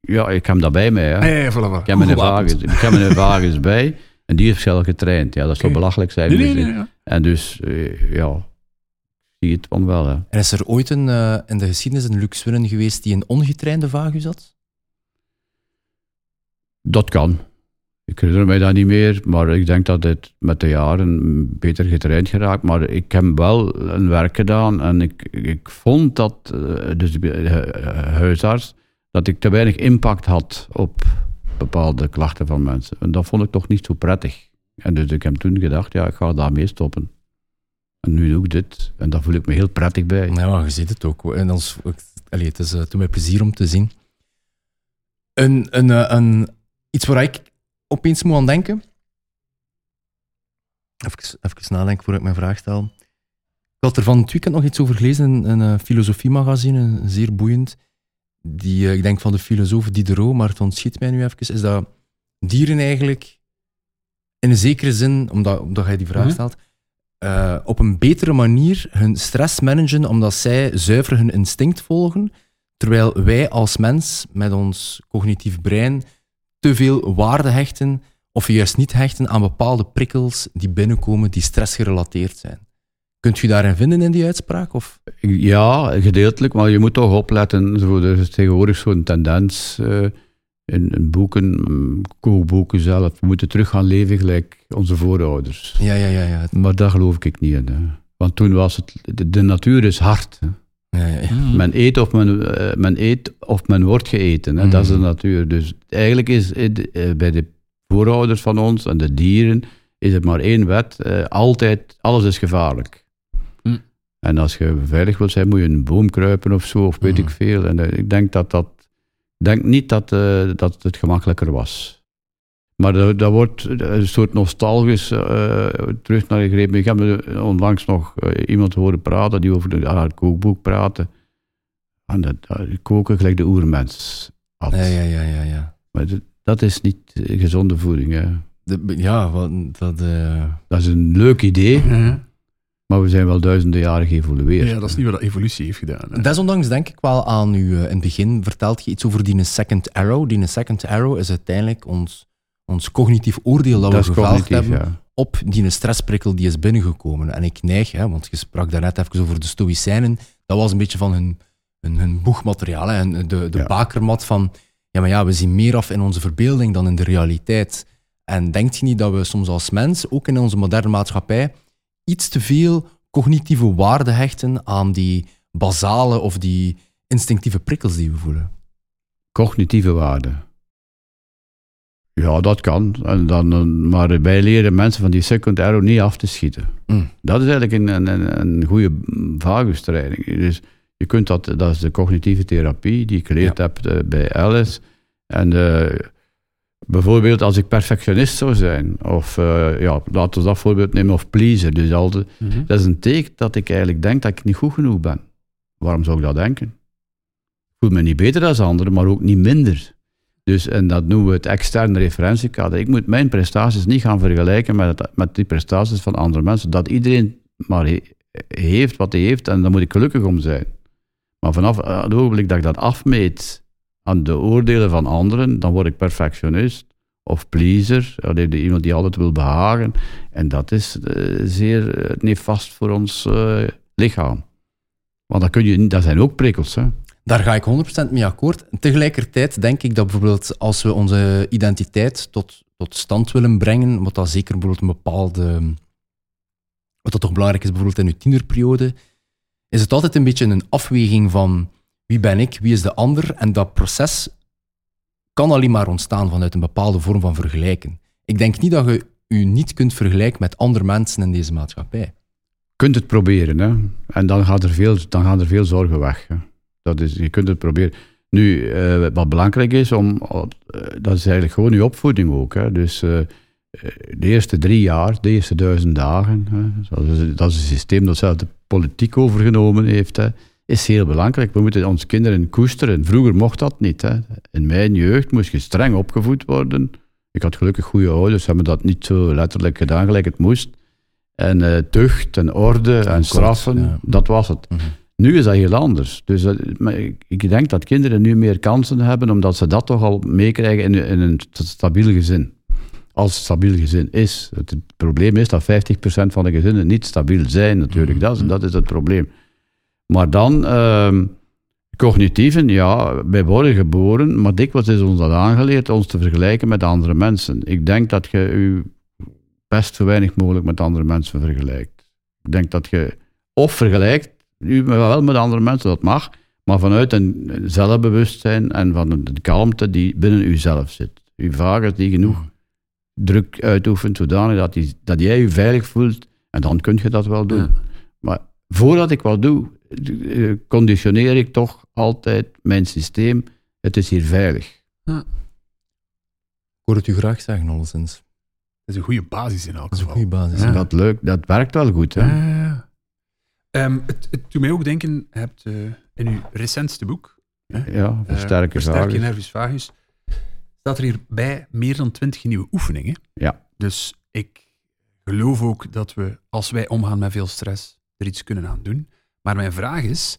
[0.00, 1.08] Ja, ik heb hem dat bij mij.
[1.08, 1.50] Hè.
[1.50, 1.80] Voilà, voilà.
[1.80, 5.35] Ik heb mijn vagus, ik heb mijn vagus bij en die heeft zelf getraind.
[5.35, 5.78] Ja, dat zou Oké.
[5.78, 6.37] belachelijk zijn.
[6.37, 6.88] Nee, nee, ja.
[7.02, 10.06] En dus, eh, ja, ik zie het van wel.
[10.06, 10.14] Hè.
[10.30, 13.24] En is er ooit een, eh, in de geschiedenis een Lux Winnen geweest die een
[13.26, 14.51] ongetrainde vagus had?
[16.82, 17.38] Dat kan.
[18.04, 21.84] Ik herinner mij dat niet meer, maar ik denk dat het met de jaren beter
[21.84, 22.62] getraind geraakt.
[22.62, 27.30] Maar ik heb wel een werk gedaan en ik, ik vond dat, eh, dus de
[27.30, 28.74] eh, huisarts,
[29.10, 31.02] dat ik te weinig impact had op
[31.58, 32.96] bepaalde klachten van mensen.
[33.00, 34.50] En dat vond ik toch niet zo prettig.
[34.74, 37.10] En dus ik heb toen gedacht, ja, ik ga daarmee stoppen.
[38.00, 38.92] En nu doe ik dit.
[38.96, 40.30] En daar voel ik me heel prettig bij.
[40.30, 41.34] Ja, je ziet het ook.
[41.34, 41.78] En als,
[42.28, 43.90] allee, het is toen mij plezier om te zien.
[45.32, 46.48] Een, een, een,
[46.92, 47.42] iets waar ik
[47.87, 48.83] opeens moet aan denken.
[50.96, 52.90] Even, even nadenken voordat ik mijn vraag stel.
[53.78, 57.35] Ik had er van het weekend nog iets over gelezen in een uh, filosofiemagazine, zeer
[57.35, 57.76] boeiend.
[58.42, 61.61] Die, uh, ik denk van de filosoof Diderot, maar het ontschiet mij nu even, is
[61.61, 61.88] dat
[62.38, 63.38] dieren eigenlijk
[64.38, 66.33] in een zekere zin, omdat, omdat jij die vraag Mhm.
[66.33, 66.57] stelt,
[67.24, 72.33] uh, op een betere manier hun stress managen, omdat zij zuiver hun instinct volgen,
[72.76, 76.02] terwijl wij als mens met ons cognitief brein
[76.62, 82.37] te veel waarde hechten, of juist niet hechten aan bepaalde prikkels die binnenkomen die stressgerelateerd
[82.37, 82.59] zijn.
[83.20, 84.72] Kunt u daarin vinden in die uitspraak?
[84.72, 85.01] Of?
[85.20, 87.79] Ja, gedeeltelijk, maar je moet toch opletten.
[87.79, 90.03] Zo, er is tegenwoordig zo'n tendens uh,
[90.64, 91.61] in, in, boeken,
[92.20, 93.20] kookboeken zelf.
[93.20, 95.77] We moeten terug gaan leven gelijk onze voorouders.
[95.79, 96.22] Ja, ja, ja.
[96.22, 96.46] ja.
[96.51, 97.68] Maar daar geloof ik niet in.
[97.68, 97.79] Hè.
[98.16, 100.38] Want toen was het, de, de natuur is hard.
[100.40, 100.48] Hè.
[100.96, 101.35] Ja.
[101.35, 101.57] Mm.
[101.57, 104.57] Men, eet of men, uh, men eet of men wordt geëten.
[104.57, 104.64] Hè.
[104.64, 104.70] Mm.
[104.70, 105.48] Dat is de natuur.
[105.48, 107.44] Dus eigenlijk is het, uh, bij de
[107.87, 109.62] voorouders van ons en de dieren
[109.98, 110.96] is het maar één wet.
[111.07, 113.05] Uh, altijd, alles is gevaarlijk.
[113.62, 113.81] Mm.
[114.18, 116.96] En als je veilig wilt zijn, moet je in een boom kruipen of zo, of
[117.00, 117.22] weet Mm.
[117.24, 117.66] ik veel.
[117.66, 118.66] En uh, ik denk dat dat...
[119.38, 122.01] Ik denk niet dat, uh, dat het gemakkelijker was.
[122.82, 125.66] Maar dat, dat wordt een soort nostalgisch uh,
[126.02, 126.78] terug naar gegrepen.
[126.78, 131.06] Ik heb onlangs nog uh, iemand horen praten die over haar kookboek praatte.
[132.06, 134.72] En dat, dat koken gelijk de oermens had.
[134.72, 135.42] Ja, ja, ja, ja.
[135.42, 135.76] ja.
[135.90, 138.12] Maar dat, dat is niet gezonde voeding.
[138.12, 138.24] Hè.
[138.64, 140.00] De, ja, wat, dat...
[140.00, 140.44] Uh...
[140.68, 141.82] Dat is een leuk idee.
[142.86, 144.68] Maar we zijn wel duizenden jaren geëvolueerd.
[144.68, 146.08] Ja, dat is niet wat evolutie heeft gedaan.
[146.10, 146.22] Hè.
[146.22, 147.76] Desondanks denk ik wel aan u.
[147.76, 150.28] In het begin vertelt je iets over die second arrow.
[150.28, 152.26] Die second arrow is uiteindelijk ons,
[152.72, 155.02] ons cognitief oordeel dat, dat we geveld hebben ja.
[155.14, 157.35] op die stressprikkel die is binnengekomen.
[157.35, 160.78] En ik neig, hè, want je sprak daarnet even over de stoïcijnen, dat was een
[160.78, 161.38] beetje van hun,
[161.80, 162.88] hun, hun boegmateriaal.
[162.88, 163.66] Hè, en de de Ja.
[163.66, 164.52] bakermat van,
[164.90, 167.87] ja maar ja, we zien meer af in onze verbeelding dan in de realiteit.
[168.24, 171.54] En denkt je niet dat we soms als mens, ook in onze moderne maatschappij,
[172.04, 178.16] iets te veel cognitieve waarde hechten aan die basale of die instinctieve prikkels die we
[178.16, 178.50] voelen.
[179.32, 180.32] Cognitieve waarde.
[182.14, 182.94] Ja, dat kan.
[183.05, 186.64] En dan, eh, maar wij leren mensen van die second arrow niet af te schieten.
[186.87, 187.09] Mm.
[187.22, 188.90] Dat is eigenlijk een, een, een goede
[189.38, 190.25] vagustraining.
[190.25, 190.61] Dus
[190.96, 193.62] je kunt dat, dat is de cognitieve therapie die ik geleerd Ja.
[193.64, 194.81] heb uh, bij Alice.
[195.27, 195.87] En uh,
[196.87, 201.31] bijvoorbeeld als ik perfectionist zou zijn, of uh, ja, laten we dat voorbeeld nemen, of
[201.31, 201.75] pleaser.
[201.75, 202.66] Dus altijd, Mm -hmm.
[202.66, 205.20] dat is een teken dat ik eigenlijk denk dat ik niet goed genoeg ben.
[205.79, 206.66] Waarom zou ik dat denken?
[206.66, 209.94] Ik voel me niet beter dan anderen, maar ook niet minder.
[210.44, 212.78] Dus, en dat noemen we het externe referentiekader.
[212.78, 216.70] Ik moet mijn prestaties niet gaan vergelijken met, met die prestaties van andere mensen.
[216.70, 218.00] Dat iedereen maar he,
[218.48, 220.66] heeft wat hij heeft en daar moet ik gelukkig om zijn.
[221.38, 223.62] Maar vanaf het ogenblik dat ik dat afmeet
[224.02, 226.87] aan de oordelen van anderen, dan word ik perfectionist
[227.22, 228.14] of pleaser,
[228.55, 229.92] iemand die altijd wil behagen.
[230.31, 233.29] En dat is uh, zeer uh, nefast voor ons
[233.94, 234.44] lichaam.
[235.27, 236.75] Want dat, kun je, dat zijn ook prikkels.
[236.75, 236.87] Hè?
[237.25, 237.64] Daar ga ik
[238.08, 238.64] 100% mee akkoord.
[238.81, 244.14] Tegelijkertijd denk ik dat bijvoorbeeld als we onze identiteit tot, tot stand willen brengen, wat
[244.14, 245.75] dat zeker bijvoorbeeld een bepaalde.
[247.00, 248.94] Wat dat toch belangrijk is, bijvoorbeeld in uw tienerperiode,
[249.68, 251.70] is het altijd een beetje een afweging van
[252.06, 253.35] wie ben ik, wie is de ander.
[253.35, 254.29] En dat proces
[255.33, 258.00] kan alleen maar ontstaan vanuit een bepaalde vorm van vergelijken.
[258.25, 262.14] Ik denk niet dat je u niet kunt vergelijken met andere mensen in deze maatschappij.
[262.77, 263.75] kunt het proberen, hè.
[264.06, 266.29] En dan, gaat er veel, dan gaan er veel zorgen weg.
[266.83, 267.92] Dat is, je kunt het proberen.
[268.33, 270.42] Nu, eh, wat belangrijk is, om, eh,
[271.00, 272.54] dat is eigenlijk gewoon je opvoeding ook.
[272.54, 272.72] Hè.
[272.72, 273.18] Dus eh,
[274.18, 278.04] de eerste drie jaar, de eerste duizend dagen, hè, dat, is, dat is een systeem
[278.04, 280.28] dat zelf de politiek overgenomen heeft, hè,
[280.64, 281.54] is heel belangrijk.
[281.54, 283.04] We moeten onze kinderen koesteren.
[283.04, 284.02] Vroeger mocht dat niet.
[284.02, 284.16] Hè.
[284.50, 286.90] In mijn jeugd moest je streng opgevoed worden.
[287.30, 290.68] Ik had gelukkig goede ouders, hebben dat niet zo letterlijk gedaan, gelijk het moest.
[291.35, 293.98] En tucht en orde en straffen, ja.
[294.02, 294.66] dat was het.
[294.68, 294.80] Mhm.
[295.23, 296.23] Nu is dat heel anders.
[296.25, 296.46] Dus
[296.79, 296.94] maar
[297.29, 301.06] ik, denk dat kinderen nu meer kansen hebben, omdat ze dat toch al meekrijgen in,
[301.06, 302.52] in een stabiel gezin.
[303.12, 304.50] Als het stabiel gezin is.
[304.54, 305.66] Het, het probleem is dat 50%
[306.27, 308.20] van de gezinnen niet stabiel zijn, natuurlijk.
[308.20, 309.29] Dat, is, dat is het probleem.
[310.06, 311.25] Maar dan, ehm,
[311.96, 316.83] cognitieven, ja, wij worden geboren, maar dikwijls is ons dat aangeleerd ons te vergelijken met
[316.83, 317.60] andere mensen.
[317.64, 318.83] Ik denk dat je je
[319.68, 322.06] best zo weinig mogelijk met andere mensen vergelijkt.
[322.42, 323.16] Ik denk dat je
[323.52, 326.31] of vergelijkt, u wel met andere mensen, dat mag,
[326.65, 331.10] maar vanuit een zelfbewustzijn en van de kalmte die binnen uzelf zit.
[331.37, 332.44] Uw vader die genoeg
[333.15, 337.27] druk uitoefent, zodanig dat, die, dat jij je veilig voelt, en dan kun je dat
[337.27, 337.58] wel doen.
[337.58, 337.71] Ja.
[338.21, 338.38] Maar
[338.69, 339.67] voordat ik wat doe,
[340.29, 343.44] eh, conditioneer ik toch altijd mijn systeem.
[343.81, 344.81] Het is hier veilig.
[345.04, 345.23] Ik
[346.85, 348.13] hoor het u graag zeggen, alleszins.
[348.85, 350.23] Dat is een goede basis in elk Dat is een geval.
[350.23, 350.63] goede basis.
[350.63, 350.73] Ja.
[350.73, 352.15] Dat, leuk, dat werkt wel goed.
[352.15, 352.23] Hè?
[353.73, 355.75] Ehm, het, het doet mij ook denken, je hebt eh,
[356.14, 359.90] in uw recentste boek, Ja, eh, Versterk je nervus vagus,
[360.79, 363.16] staat er hierbij meer dan twintig nieuwe oefeningen.
[363.35, 363.66] Ja.
[363.77, 364.68] Dus ik
[365.25, 369.08] geloof ook dat we, als wij omgaan met veel stress, er iets kunnen aan doen.
[369.42, 370.38] Maar mijn vraag is,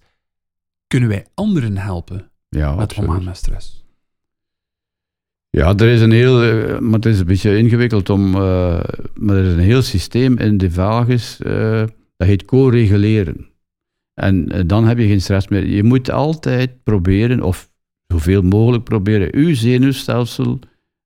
[0.87, 3.09] kunnen wij anderen helpen Ja, met absoluut.
[3.09, 3.85] omgaan met stress?
[5.49, 9.45] Ja, er is een heel, eh, maar het is een beetje ingewikkeld om, maar er
[9.45, 11.83] is een heel systeem in de vagus, eh,
[12.17, 13.49] dat heet co-reguleren.
[14.13, 15.65] En eh, dan heb je geen stress meer.
[15.65, 17.69] Je moet altijd proberen, of
[18.07, 20.59] zoveel mogelijk proberen, uw zenuwstelsel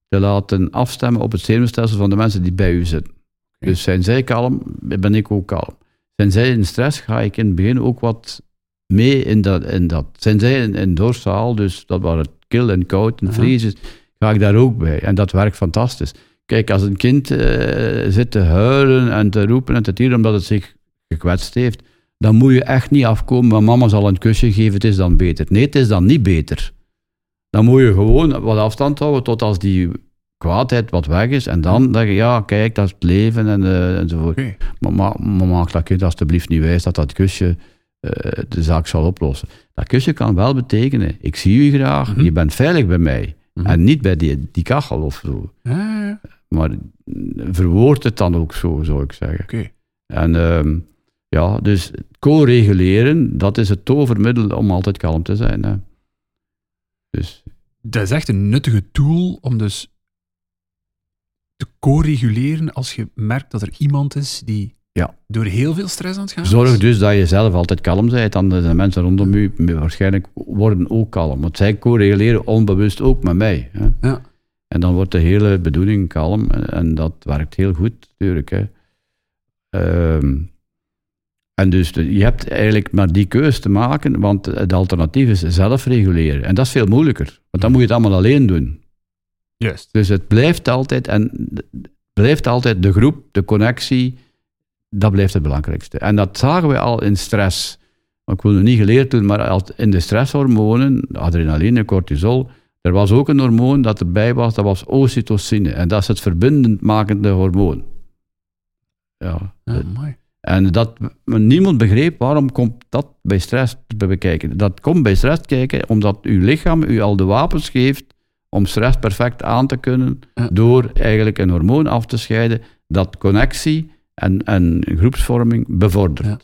[0.08, 3.14] te laten afstemmen op het zenuwstelsel van de mensen die bij u zitten.
[3.60, 5.78] Dus zijn zij kalm, ben ik ook kalm.
[6.16, 8.41] Zijn zij in stress, ga ik in het begin ook wat
[8.88, 9.64] mee in dat.
[9.64, 10.05] In dat.
[10.18, 13.76] Zijn zij in, in dorsaal, dus dat waar het kil en koud en vries is,
[14.20, 15.01] ga ik daar ook bij.
[15.01, 16.14] En dat werkt fantastisch.
[16.45, 20.34] Kijk, als een kind eh, zit te huilen en te roepen en te tieren omdat
[20.34, 20.76] het zich
[21.08, 21.84] gekwetst heeft,
[22.18, 25.18] dan moet je echt niet afkomen, maar mama zal een kusje geven, het is dan
[25.18, 25.45] beter.
[25.49, 26.72] Nee, het is dan niet beter.
[27.49, 29.89] Dan moet je gewoon wat afstand houden tot als die
[30.38, 31.47] kwaadheid wat weg is.
[31.47, 34.38] En dan denk je, ja, kijk, dat is het leven en, eh, enzovoort.
[34.39, 34.55] Oké.
[34.80, 37.58] Maar, maar, maar maak dat kind alsjeblieft niet wijs dat dat kusje
[37.99, 39.47] eh, de zaak zal oplossen.
[39.74, 42.24] Dat kusje kan wel betekenen, ik zie u graag, Mhm.
[42.24, 43.36] je bent veilig bij mij.
[43.53, 43.66] Mhm.
[43.66, 45.51] En niet bij die, die kachel of zo.
[46.47, 49.39] Maar mm, verwoord het dan ook zo, zou ik zeggen.
[49.41, 49.70] Oké.
[50.14, 50.78] En ehm,
[51.30, 55.63] ja, dus co-reguleren, dat is het tovermiddel om altijd kalm te zijn.
[55.65, 55.75] Hè.
[57.09, 57.43] Dus
[57.82, 59.91] Dat is echt een nuttige tool om dus
[61.55, 65.15] te co-reguleren als je merkt dat er iemand is die Ja.
[65.28, 66.49] door heel veel stress aan het gaan is.
[66.49, 70.89] zorg dus dat je zelf altijd kalm bent, dan de mensen rondom u waarschijnlijk worden
[70.89, 71.41] ook kalm.
[71.41, 73.69] Want zij co-reguleren onbewust ook met mij.
[73.71, 73.88] Hè.
[74.01, 74.21] Ja.
[74.67, 78.49] En dan wordt de hele bedoeling kalm en, en dat werkt heel goed, natuurlijk.
[78.49, 78.65] Hè.
[79.69, 80.36] Ehm,
[81.60, 85.86] en dus je hebt eigenlijk maar die keus te maken, want het alternatief is zelf
[85.86, 86.43] reguleren.
[86.43, 88.84] En dat is veel moeilijker, want dan moet je het allemaal alleen doen.
[89.58, 89.89] Juist.
[89.91, 91.49] Dus het blijft altijd, en
[92.14, 94.18] blijft altijd de groep, de connectie,
[94.89, 95.97] dat blijft het belangrijkste.
[95.97, 97.80] En dat zagen we al in stress.
[98.26, 102.49] Ik wil het niet geleerd doen, maar in de stresshormonen, adrenaline, cortisol,
[102.82, 105.72] er was ook een hormoon dat erbij was, dat was oxytocine.
[105.72, 107.84] En dat is het verbindend makende hormoon.
[109.18, 109.55] Ja.
[109.64, 110.18] Ja, mooi.
[110.47, 114.57] En dat, niemand begreep waarom komt dat bij stress te bekijken.
[114.57, 118.03] Dat komt bij stress kijken omdat uw lichaam u al de wapens geeft
[118.49, 120.19] om stress perfect aan te kunnen,
[120.51, 126.43] door eigenlijk een hormoon af te scheiden dat connectie en, en groepsvorming bevordert.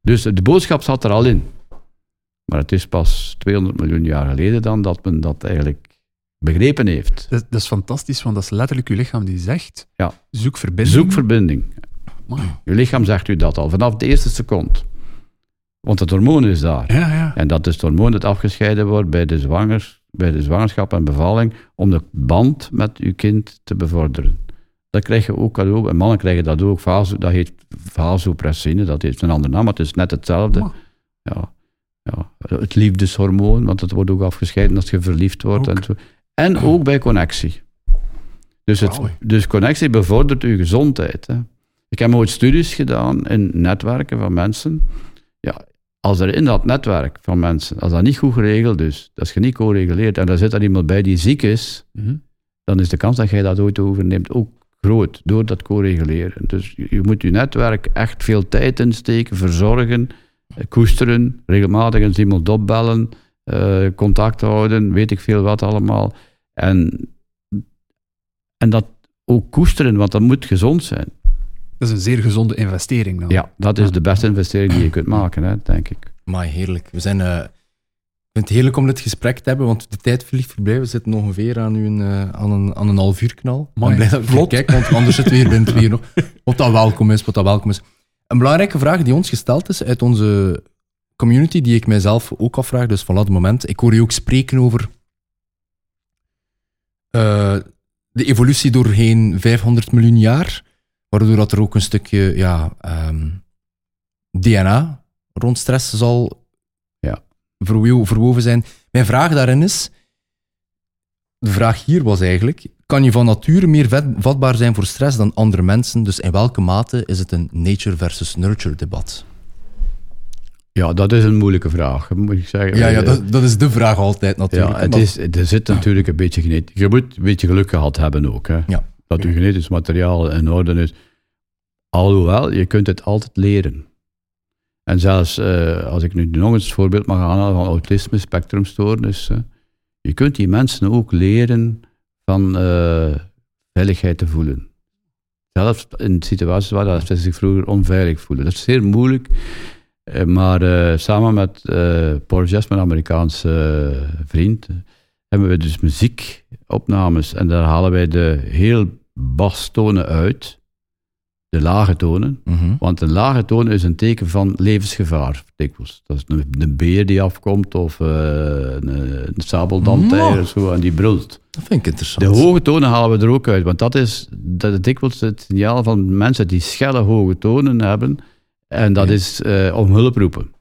[0.00, 1.42] Dus de boodschap zat er al in.
[2.44, 5.86] Maar het is pas 200 miljoen jaar geleden dan dat men dat eigenlijk
[6.38, 7.26] begrepen heeft.
[7.30, 10.12] Dat, dat is fantastisch, want dat is letterlijk je lichaam die zegt, Ja.
[10.30, 10.96] zoek verbinding.
[10.96, 11.64] Zoek verbinding.
[12.64, 14.78] Je lichaam zegt u dat al vanaf de eerste seconde.
[15.80, 16.92] Want het hormoon is daar.
[16.92, 17.36] Ja, ja.
[17.36, 21.04] En dat is het hormoon dat afgescheiden wordt bij de, zwangers, bij de zwangerschap en
[21.04, 24.38] bevalling, om de band met uw kind te bevorderen.
[24.90, 25.88] Dat krijg je ook cadeau.
[25.88, 26.80] En mannen krijgen dat ook.
[26.80, 30.60] Vaso, dat heet vasopressine, dat heeft een andere naam, maar het is net hetzelfde.
[30.60, 30.74] Oh.
[31.22, 31.52] Ja,
[32.02, 32.30] ja.
[32.38, 35.68] Het liefdeshormoon, want het wordt ook afgescheiden als je verliefd wordt.
[35.68, 35.76] Ook.
[35.76, 35.94] En, zo.
[36.34, 37.62] en ook bij connectie.
[38.64, 41.26] Dus, het, dus connectie bevordert uw gezondheid.
[41.26, 41.40] Hè.
[41.94, 44.82] Ik heb ooit studies gedaan in netwerken van mensen.
[45.40, 45.64] Ja,
[46.00, 49.34] als er in dat netwerk van mensen, als dat niet goed geregeld is, dat is
[49.34, 52.16] niet co-reguleerd, en daar zit er iemand bij die ziek is, Mhm.
[52.64, 54.48] dan is de kans dat jij dat ooit overneemt ook
[54.80, 56.46] groot, door dat co-reguleren.
[56.46, 60.08] Dus je, je moet je netwerk echt veel tijd insteken, verzorgen,
[60.56, 63.08] eh, koesteren, regelmatig eens iemand opbellen,
[63.44, 66.14] eh, contact houden, weet ik veel wat allemaal.
[66.52, 67.08] En,
[68.56, 68.86] en dat
[69.24, 71.08] ook koesteren, want dat moet gezond zijn.
[71.78, 73.28] Dat is een zeer gezonde investering dan.
[73.28, 76.12] Ja, dat is de beste investering die je kunt maken, hè, denk ik.
[76.24, 76.88] Maar heerlijk.
[76.92, 77.20] We zijn...
[77.20, 80.78] eh, ik vind het heerlijk om dit gesprek te hebben, want de tijd vliegt voorbij.
[80.80, 83.70] We zitten ongeveer aan, uw, eh, aan, een, aan een half uur knal.
[83.74, 84.48] Ik ben blij dat vlot.
[84.48, 86.00] kijk, want anders zitten we hier binnen twee nog.
[86.44, 87.80] Wat dat welkom is, wat dat welkom is.
[88.26, 90.62] Een belangrijke vraag die ons gesteld is uit onze
[91.16, 93.68] community, die ik mijzelf ook afvraag, dus van dat moment.
[93.68, 94.88] Ik hoor je ook spreken over
[97.10, 97.56] eh,
[98.10, 100.62] de evolutie doorheen 500 miljoen jaar,
[101.18, 103.28] waardoor dat er ook een stukje ja, ehm,
[104.30, 106.46] DNA rond stress zal
[106.98, 107.18] Ja.
[107.58, 108.64] verwo- verwoven zijn.
[108.90, 109.90] Mijn vraag daarin is,
[111.38, 113.88] de vraag hier was eigenlijk, kan je van nature meer
[114.18, 116.02] vatbaar zijn voor stress dan andere mensen?
[116.02, 119.24] Dus in welke mate is het een nature versus nurture debat?
[120.72, 122.76] Ja, dat is een moeilijke vraag, moet ik zeggen.
[122.78, 124.72] Ja, ja Eh, dat, dat is de vraag altijd natuurlijk.
[124.76, 126.74] Ja, het is, er zit natuurlijk een beetje genetisch.
[126.80, 128.48] Je moet een beetje geluk gehad hebben ook.
[128.48, 128.60] Hè?
[128.66, 128.92] Ja.
[129.06, 130.92] Dat je genetisch materiaal in orde is.
[131.88, 133.86] Alhoewel, je kunt het altijd leren.
[134.82, 139.50] En zelfs, eh, als ik nu nog eens het voorbeeld mag aanhalen van autisme, spectrumstoornissen.
[140.00, 141.80] Je kunt die mensen ook leren
[142.24, 143.14] van eh,
[143.72, 144.68] veiligheid te voelen.
[145.52, 148.44] Zelfs in situaties waar dat ze zich vroeger onveilig voelen.
[148.44, 149.28] Dat is zeer moeilijk.
[150.04, 154.76] Eh, maar eh, samen met eh Paul Jess, mijn Amerikaanse eh, vriend, eh,
[155.34, 157.34] hebben we dus muziekopnames.
[157.34, 160.62] En daar halen wij de heel bastonen uit.
[161.48, 162.40] De lage tonen.
[162.44, 162.76] Mhm.
[162.78, 166.02] Want een lage toon is een teken van levensgevaar, dikwijls.
[166.06, 170.92] Dat is een, een beer die afkomt of eh, een, een of zo, en die
[170.92, 171.40] brult.
[171.50, 172.34] Dat vind ik interessant.
[172.34, 175.40] De hoge tonen halen we er ook uit, want dat is, dat is dikwijls het
[175.48, 178.18] signaal van mensen die schelle hoge tonen hebben.
[178.68, 179.14] En dat Ja.
[179.14, 180.53] is eh, om hulp roepen.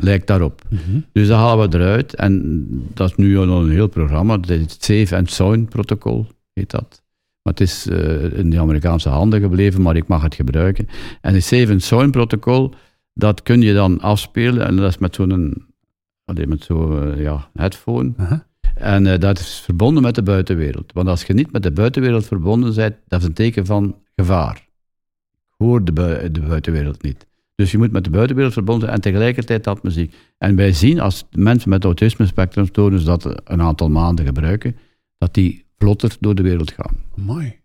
[0.00, 0.62] Lijkt daarop.
[0.68, 0.80] Mhm.
[1.12, 2.14] Dus dat halen we eruit.
[2.14, 4.38] En dat is nu al een heel programma.
[4.40, 7.02] Het Safe and Sound protocol, heet dat.
[7.42, 10.88] Maar het is eh, in de Amerikaanse handen gebleven, maar ik mag het gebruiken.
[11.20, 12.74] En het Safe and Sound protocol,
[13.14, 14.66] dat kun je dan afspelen.
[14.66, 15.66] En dat is met zo'n
[16.46, 18.12] met zo'n eh, ja, headphone.
[18.74, 20.92] En eh, dat is verbonden met de buitenwereld.
[20.92, 24.56] Want als je niet met de buitenwereld verbonden bent, dat is een teken van gevaar.
[24.56, 27.26] Ik hoor de, bui- de buitenwereld niet.
[27.54, 30.14] Dus je moet met de buitenwereld verbonden en tegelijkertijd dat muziek.
[30.38, 34.76] En wij zien als mensen met autisme spectrumstoornis dat een aantal maanden gebruiken,
[35.18, 36.96] dat die vlotter door de wereld gaan.
[37.14, 37.60] Mooi.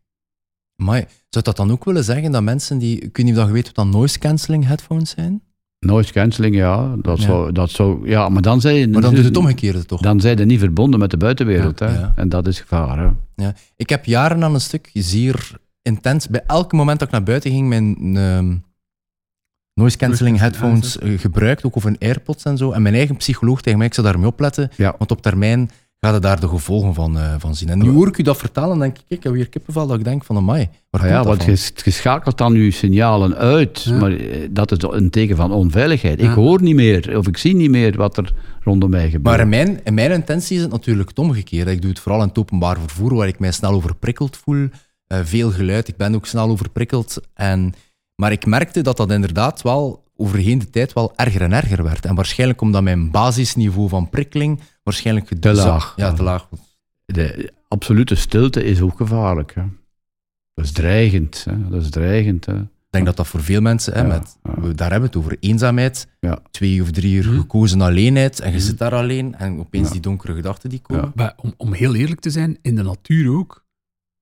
[0.75, 2.99] Maar zou dat dan ook willen zeggen dat mensen die...
[2.99, 5.41] Ik weet niet of je weet wat dan noise cancelling headphones zijn?
[5.79, 7.25] Noise cancelling, ja, dat, Ja.
[7.25, 8.09] Zou, dat zou...
[8.09, 8.87] Ja, maar dan zijn je...
[8.87, 10.01] Maar dan doet het omgekeerde toch?
[10.01, 11.99] Dan zijn je niet verbonden met de buitenwereld, Ja, hè.
[11.99, 12.13] ja.
[12.15, 13.09] En dat is gevaar, hè.
[13.43, 13.55] Ja.
[13.75, 17.51] Ik heb jaren aan een stuk zeer intens, bij elk moment dat ik naar buiten
[17.51, 18.55] ging, mijn ehm,
[19.77, 22.71] noise cancelling headphones eh, gebruikt, ook over AirPods en zo.
[22.71, 24.95] En mijn eigen psycholoog tegen mij, ik zou daarmee opletten, Ja.
[24.97, 25.69] want op termijn
[25.99, 27.69] gaat je daar de gevolgen van, eh, van zien.
[27.69, 29.97] En nu hoor ik u dat vertellen en denk ik, ik heb weer kippenvel dat
[29.97, 33.97] ik denk van, amai, waar Ah ja, want je, schakelt dan je signalen uit, Ja.
[33.99, 36.21] maar eh, dat is een teken van onveiligheid.
[36.21, 39.23] Ik hoor niet meer, of ik zie niet meer wat er rondom mij gebeurt.
[39.23, 41.71] Maar in mijn, in mijn intentie is het natuurlijk het omgekeerde.
[41.71, 44.67] Ik doe het vooral in het openbaar vervoer, waar ik mij snel overprikkeld voel.
[45.07, 47.17] Veel geluid, ik ben ook snel overprikkeld.
[47.33, 47.73] En,
[48.21, 52.05] maar ik merkte dat dat inderdaad wel overheen de tijd wel erger en erger werd.
[52.05, 55.93] En waarschijnlijk omdat mijn basisniveau van prikkeling waarschijnlijk Te laag.
[55.95, 56.47] Ja, te laag.
[56.49, 56.59] was.
[57.05, 59.55] De absolute stilte is ook gevaarlijk.
[59.55, 59.63] Hè.
[60.53, 61.43] Dat is dreigend.
[61.49, 61.69] Hè.
[61.69, 62.45] Dat is dreigend.
[62.45, 62.59] Hè.
[62.61, 64.61] Ik denk dat dat voor veel mensen, hè, Ja, met, ja.
[64.61, 66.39] we- daar hebben we het over eenzaamheid, Ja.
[66.51, 67.37] twee of drie uur Hm.
[67.39, 69.91] gekozen alleenheid, en je zit daar alleen, en opeens Ja.
[69.93, 71.03] die donkere gedachten die komen.
[71.03, 71.11] Ja.
[71.15, 73.65] Maar om, om heel eerlijk te zijn, in de natuur ook,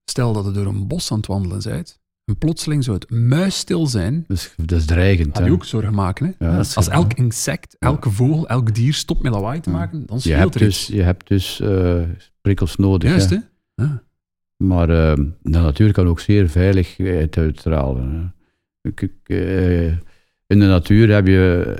[0.06, 3.88] stel dat je door een bos aan het wandelen bent, en plotseling zou het muisstil
[3.88, 5.38] zijn, Dus, dat is dreigend.
[5.38, 5.46] Hè.
[5.46, 6.36] je ook zorgen maken.
[6.38, 6.46] Hè?
[6.48, 6.58] Ja.
[6.58, 10.54] Als elk insect, elke vogel, elk dier stopt met lawaai te maken, dan je, hebt
[10.54, 10.88] er dus, iets.
[10.88, 12.02] je hebt dus eh,
[12.42, 13.10] prikkels nodig.
[13.10, 13.38] Juist, hè.
[13.76, 13.84] hè?
[13.84, 14.04] Ja.
[14.58, 18.12] Maar eh, de natuur kan ook zeer veiligheid uitstralen.
[18.14, 18.90] Hè.
[18.90, 19.86] Ik- ik, eh,
[20.48, 21.74] in de natuur heb je.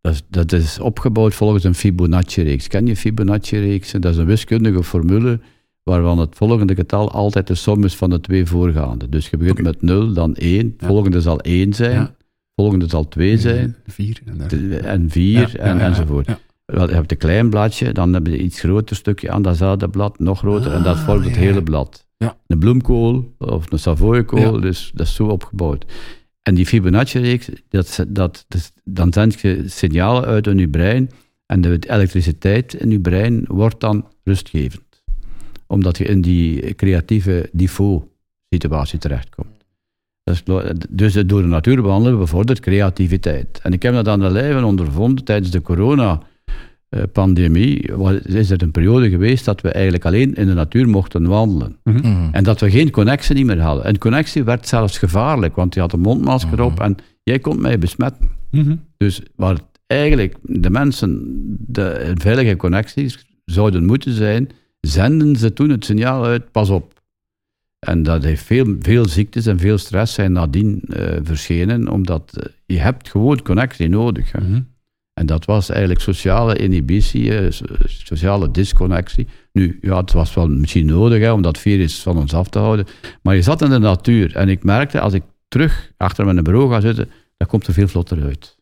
[0.00, 2.66] Dat is, dat is opgebouwd volgens een Fibonacci-reeks.
[2.68, 4.00] Ken je Fibonacci-reeksen?
[4.00, 5.40] Dat is een wiskundige formule
[5.82, 9.08] waarvan het volgende getal altijd de som is van de twee voorgaande.
[9.08, 10.66] Dus je begint met 0, dan 1.
[10.66, 10.86] Het Ja.
[10.86, 11.92] volgende zal 1 zijn.
[11.92, 12.14] Ja.
[12.54, 13.76] Volgende zal 2 zijn.
[13.86, 14.18] Vier.
[14.24, 14.48] En daar.
[14.48, 16.28] de- En 4 Ja, en, enzovoort.
[16.64, 19.88] Wel, Je hebt een klein bladje, dan heb je een iets groter stukje aan datzelfde
[19.88, 22.06] blad, nog groter, en dat Ah, vormt het hele blad.
[22.16, 22.36] Ja.
[22.46, 24.60] Een bloemkool of een savoykool, Ja.
[24.60, 25.84] dus dat is zo opgebouwd.
[26.42, 31.10] En die Fibonacci-reeks, dat, dat, dat, dan zend je signalen uit in je brein
[31.46, 34.82] en de elektriciteit in je brein wordt dan rustgevend.
[35.70, 39.64] Omdat je in die creatieve default-situatie terechtkomt.
[40.44, 43.60] Lo- dus het door de natuur behandelen bevordert creativiteit.
[43.62, 47.92] En ik heb dat aan de lijve ondervonden tijdens de corona-pandemie.
[48.24, 51.76] Is er een periode geweest dat we eigenlijk alleen in de natuur mochten wandelen.
[51.84, 52.28] Mhm.
[52.32, 53.84] En dat we geen connectie niet meer hadden.
[53.84, 57.78] En connectie werd zelfs gevaarlijk, want je had een mondmasker op en jij kon mij
[57.78, 58.30] besmetten.
[58.50, 58.76] Mhm.
[58.96, 64.48] Dus waar eigenlijk de mensen de een veilige connecties zouden moeten zijn,
[64.80, 67.00] zenden ze toen het signaal uit, pas op.
[67.78, 72.52] En dat heeft veel, veel ziektes en veel stress zijn nadien eh, verschenen, omdat eh,
[72.66, 74.32] je hebt gewoon connectie nodig.
[74.32, 74.40] Hè.
[74.40, 74.60] Mhm.
[75.14, 79.26] En dat was eigenlijk sociale inhibitie, eh, so- sociale disconnectie.
[79.52, 82.58] Nu, ja, het was wel misschien nodig hè, om dat virus van ons af te
[82.58, 82.86] houden.
[83.22, 86.70] Maar je zat in de natuur en ik merkte als ik terug achter mijn bureau
[86.70, 88.56] ga zitten, dat komt er veel vlotter uit.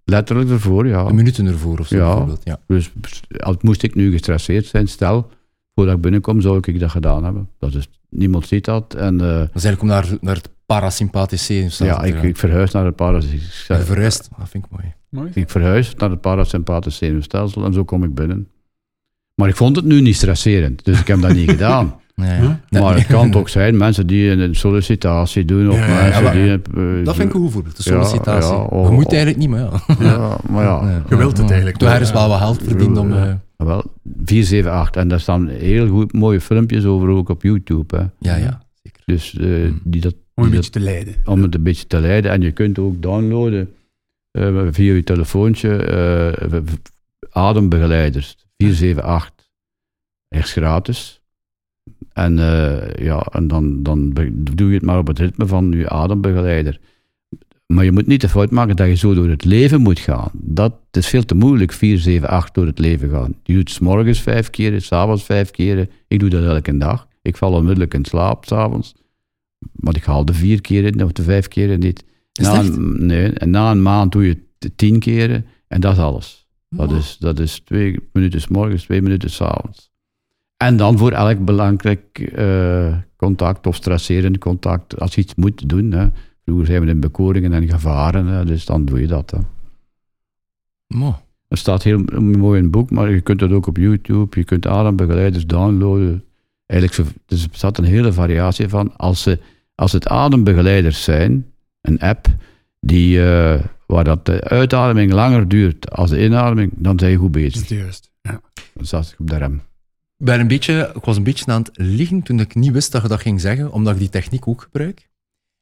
[0.04, 1.04] letterlijk ervoor, ja.
[1.06, 2.06] Een minuten ervoor of zo Ja.
[2.06, 2.40] bijvoorbeeld.
[2.44, 2.60] Ja.
[2.66, 2.92] Dus
[3.38, 5.30] als moest ik nu gestresseerd zijn, stel,
[5.74, 7.48] voordat ik binnenkom, zou ik dat gedaan hebben.
[7.58, 8.94] Dat is, niemand ziet dat.
[8.94, 12.72] En, eh, Dat is eigenlijk om naar, naar het parasympathisch zenuwstelsel ja, te ik, verhuis
[12.72, 14.94] naar het parasympathische Ja, verrust, dat vind ik mooi.
[15.08, 15.30] Mooi.
[15.34, 18.48] Ik verhuis naar het parasympathische zenuwstelsel en zo kom ik binnen.
[19.34, 22.00] Maar ik vond het nu niet stresserend, dus ik heb dat niet gedaan.
[22.18, 22.50] Nee, Huh?
[22.68, 22.82] nee.
[22.82, 26.22] Maar het kan toch zijn, mensen die een sollicitatie doen, of Ja, ja, ja, mensen
[26.22, 26.50] maar die...
[26.98, 28.52] eh, Dat vind ik een goed voorbeeld, de sollicitatie.
[28.54, 29.12] ja, oh, je moet oh.
[29.12, 29.70] eigenlijk niet, maar ja.
[29.98, 32.14] Ja, maar ja, Je wilt het eigenlijk ergens ja.
[32.14, 33.14] wel wat geld verdiend om...
[33.14, 33.40] Ja.
[33.56, 33.82] eh, wel,
[34.24, 35.02] 478.
[35.02, 37.96] En daar staan heel goed, mooie filmpjes over ook op YouTube.
[37.96, 38.02] Hè.
[38.18, 39.02] ja, ja, zeker.
[39.04, 39.80] Dus eh, Hmm.
[39.84, 41.14] die dat, Om een beetje te leiden.
[41.24, 42.30] om het een beetje te leiden.
[42.30, 43.72] En je kunt ook downloaden
[44.30, 46.56] eh, via je telefoontje eh,
[47.30, 48.36] adembegeleiders.
[48.56, 49.46] 478.
[50.28, 51.17] Echt gratis.
[52.12, 55.88] En, eh, ja, en dan, dan doe je het maar op het ritme van je
[55.88, 56.80] adembegeleider.
[57.66, 60.30] Maar je moet niet de fout maken dat je zo door het leven moet gaan.
[60.32, 63.34] Dat is veel te moeilijk, 4, 7, 8 door het leven gaan.
[63.42, 65.90] Je doet het 's morgens vijf keren, s'avonds vijf keren.
[66.08, 67.08] Ik doe dat elke dag.
[67.22, 68.94] Ik val onmiddellijk in slaap s'avonds.
[69.72, 72.04] Maar ik haal de vier keren of de vijf keren niet.
[72.32, 75.98] Na een, nee, en na een maand doe je het tien keren en dat is
[75.98, 76.46] alles.
[76.68, 79.87] Dat is, dat is twee minuten 's morgens, twee minuten 's avonds.
[80.58, 85.92] En dan voor elk belangrijk eh, contact of stresserend contact, als je iets moet doen.
[85.92, 86.06] Hè.
[86.44, 89.30] Vroeger zijn we in bekoringen en gevaren, hè, dus dan doe je dat.
[89.30, 89.38] Hè.
[90.86, 91.14] Mooi.
[91.48, 94.44] Dat staat heel mooi in het boek, maar je kunt het ook op YouTube, je
[94.44, 96.24] kunt adembegeleiders downloaden.
[96.66, 98.96] Eigenlijk, dus er staat een hele variatie van.
[98.96, 99.38] Als, ze,
[99.74, 101.46] als het adembegeleiders zijn,
[101.80, 102.26] een app,
[102.80, 107.32] die, eh, waar dat de uitademing langer duurt als de inademing, dan zijn je goed
[107.32, 107.62] Dat bezig.
[107.62, 108.10] is juist.
[108.22, 108.40] Ja.
[108.74, 109.62] Dan staat ik op de rem.
[110.18, 112.92] Ik, ben een beetje, ik was een beetje aan het liegen toen ik niet wist
[112.92, 115.08] dat je dat ging zeggen, omdat ik die techniek ook gebruik.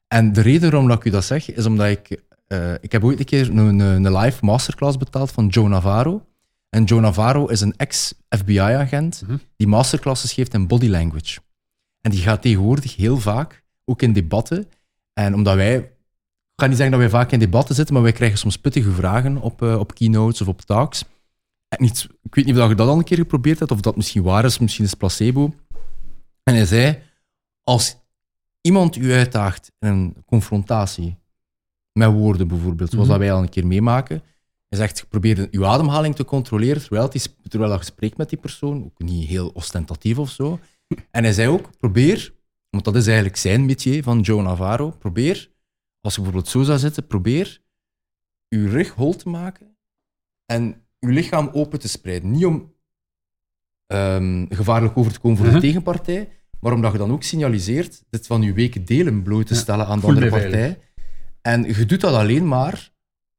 [0.09, 2.21] En de reden waarom dat ik u dat zeg, is omdat ik...
[2.47, 6.27] eh, ik heb ooit een keer een, een, een live masterclass betaald van Joe Navarro.
[6.69, 9.37] En Joe Navarro is een ex-FBI-agent Mhm.
[9.57, 11.39] die masterclasses geeft in body language.
[12.01, 14.69] En die gaat tegenwoordig heel vaak, ook in debatten.
[15.13, 15.77] En omdat wij...
[15.77, 18.91] Ik ga niet zeggen dat wij vaak in debatten zitten, maar wij krijgen soms pittige
[18.91, 21.05] vragen op, eh, op keynotes of op talks.
[21.69, 23.97] En iets, ik weet niet of je dat al een keer geprobeerd hebt, of dat
[23.97, 25.55] misschien waar is, misschien is het placebo.
[26.43, 27.03] En hij zei,
[27.63, 27.97] als
[28.61, 31.17] iemand u uitdaagt in een confrontatie,
[31.93, 33.19] met woorden bijvoorbeeld, zoals Mhm.
[33.19, 34.23] dat wij al een keer meemaken,
[34.69, 38.85] hij zegt, probeer uw ademhaling te controleren terwijl, is, terwijl je spreekt met die persoon,
[38.85, 40.59] ook niet heel ostentatief of zo.
[41.11, 42.35] En hij zei ook, probeer,
[42.71, 45.51] want dat is eigenlijk zijn métier van Joe Navarro, probeer,
[46.01, 47.61] als je bijvoorbeeld zo zou zitten, probeer
[48.49, 49.77] uw rug hol te maken
[50.45, 52.31] en uw lichaam open te spreiden.
[52.31, 52.75] Niet om
[53.87, 55.61] ehm, gevaarlijk over te komen voor de Mhm.
[55.61, 56.29] tegenpartij,
[56.61, 59.87] maar omdat je dan ook signaliseert dit van je weken delen bloot te Ja, stellen
[59.87, 60.79] aan de andere partij.
[61.43, 62.91] En je doet dat alleen maar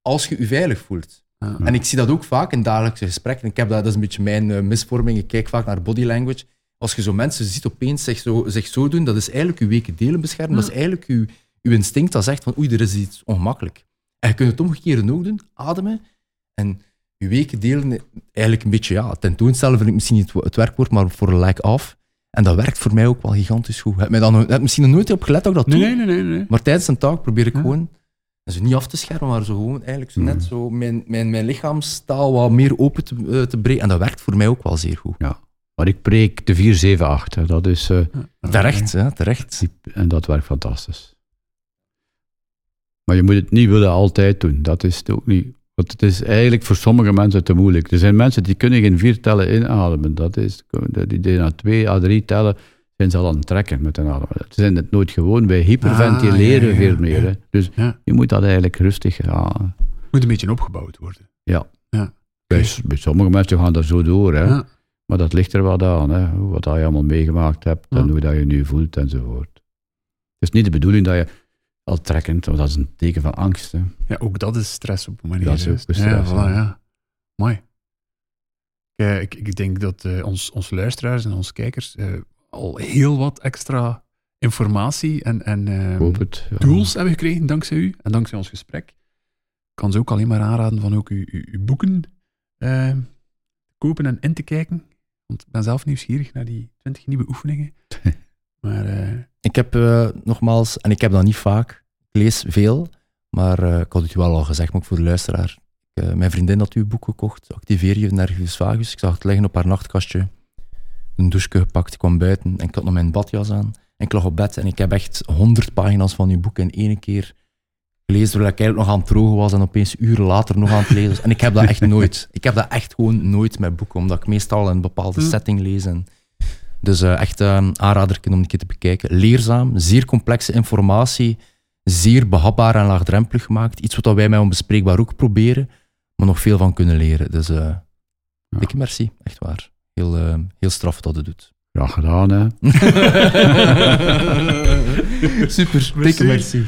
[0.01, 1.25] als je je veilig voelt.
[1.39, 3.47] En ik zie dat ook vaak in dagelijkse gesprekken.
[3.49, 5.17] Ik heb dat, dat is een beetje mijn eh, misvorming.
[5.17, 6.45] Ik kijk vaak naar body language.
[6.77, 9.67] Als je zo mensen ziet opeens zich zo, zich zo doen, dat is eigenlijk je
[9.67, 10.55] weken delen beschermen.
[10.55, 11.25] Dat is eigenlijk je,
[11.61, 13.85] je instinct dat zegt van oei, er is iets ongemakkelijk.
[14.19, 16.01] En je kunt het omgekeerde ook doen, ademen.
[16.53, 16.81] En
[17.17, 17.99] je weken delen,
[18.31, 21.59] eigenlijk een beetje, ja, tentoonstellen vind ik misschien niet het, werkwoord, maar voor een lijk
[21.59, 21.97] af.
[22.29, 23.95] En dat werkt voor mij ook wel gigantisch goed.
[23.97, 25.87] Heb mij dan heb misschien nog nooit op gelet dat ik dat Nee, doe.
[25.95, 26.37] nee, nee, nee.
[26.37, 26.45] nee.
[26.49, 27.61] Maar tijdens een taak probeer ik Ja.
[27.61, 27.89] gewoon,
[28.43, 30.29] en zo niet af te schermen, maar zo gewoon eigenlijk zo Mhm.
[30.29, 33.81] net zo mijn, mijn, mijn lichaamstaal wat meer open te, eh, te breken.
[33.83, 35.15] En dat werkt voor mij ook wel zeer goed.
[35.75, 37.45] Maar ik preek de 478, hè.
[37.47, 37.89] dat is...
[37.89, 37.97] eh,
[38.41, 38.49] Ja.
[38.49, 39.67] Terecht, hè, terecht.
[39.93, 41.15] En dat werkt fantastisch.
[43.03, 44.61] Maar je moet het niet willen altijd doen.
[44.61, 45.55] Dat is het ook niet.
[45.77, 47.91] Want het is eigenlijk voor sommige mensen te moeilijk.
[47.91, 50.15] Er zijn mensen die kunnen geen vier tellen inademen.
[50.15, 52.55] Dat is, die die na twee à drie tellen
[52.95, 54.27] zijn ze al aan het trekken met een adem.
[54.37, 55.47] Ze zijn het nooit gewoon.
[55.47, 57.19] Wij hyperventileren Ah, ja, ja, veel ja.
[57.21, 57.37] meer.
[57.49, 57.99] Dus Ja.
[58.03, 59.75] je moet dat eigenlijk rustig gaan.
[60.11, 61.29] Moet een beetje opgebouwd worden.
[62.47, 64.33] Bij, s- bij sommige mensen gaan dat zo door.
[64.33, 64.43] Hè.
[64.43, 64.65] Ja.
[65.05, 66.09] Maar dat ligt er wat aan.
[66.09, 66.37] Hè.
[66.37, 68.07] Wat je allemaal meegemaakt hebt en Ja.
[68.11, 69.49] hoe dat je nu voelt enzovoort.
[69.53, 71.27] Het is niet de bedoeling dat je
[71.87, 73.71] al trekkend, want dat is een teken van angst.
[73.71, 73.83] Hè.
[74.07, 75.45] Ja, ook dat is stress op een manier.
[75.45, 76.51] Dat is ook stress, Ja, voilà, ja.
[76.51, 76.79] ja.
[77.35, 77.61] Mooi.
[78.95, 82.13] Eh, ik, ik denk dat eh, ons, ons luisteraars en onze kijkers eh,
[82.49, 84.03] al heel wat extra
[84.39, 86.47] informatie en, en ehm, hoop het.
[86.49, 86.57] ja.
[86.57, 88.89] tools hebben gekregen dankzij u en dankzij ons gesprek.
[88.89, 92.03] Ik kan ze ook alleen maar aanraden van ook uw, uw, uw boeken
[92.57, 92.89] eh,
[93.67, 94.83] te kopen en in te kijken.
[95.25, 97.73] Want ik ben zelf nieuwsgierig naar die 20 nieuwe oefeningen.
[98.61, 102.87] maar eh, Ik heb eh, nogmaals, en ik heb dat niet vaak, ik lees veel,
[103.29, 105.57] maar eh, ik had het u wel al gezegd, maar ook voor de luisteraar.
[105.93, 108.91] Eh, mijn vriendin had uw boek gekocht, Activeer je Nervus Vagus.
[108.91, 110.27] Ik zag het liggen op haar nachtkastje,
[111.15, 113.73] een douche gepakt, ik kwam buiten en ik had nog mijn badjas aan.
[113.97, 116.71] En ik lag op bed en ik heb echt honderd pagina's van uw boek in
[116.71, 117.33] één keer
[118.05, 120.79] gelezen, terwijl ik eigenlijk nog aan het drogen was en opeens uren later nog aan
[120.81, 121.23] het lezen.
[121.23, 122.27] En ik heb dat echt nooit.
[122.31, 125.27] Ik heb dat echt gewoon nooit met boeken, omdat ik meestal in een bepaalde Hm.
[125.27, 125.85] setting lees.
[125.85, 126.05] En
[126.79, 129.15] Dus eh, echt een aanrader om een keer te bekijken.
[129.15, 131.37] Leerzaam, zeer complexe informatie,
[131.83, 133.79] zeer behapbaar en laagdrempelig gemaakt.
[133.79, 135.69] Iets wat wij met Onbespreekbaar ook proberen,
[136.15, 137.31] maar nog veel van kunnen leren.
[137.31, 137.75] Dus uh,
[138.49, 139.69] dikke merci, echt waar.
[139.93, 141.53] Heel, uh, heel straf dat het doet.
[141.71, 142.47] Graag gedaan, hè.
[145.47, 146.63] Super, dikke merci.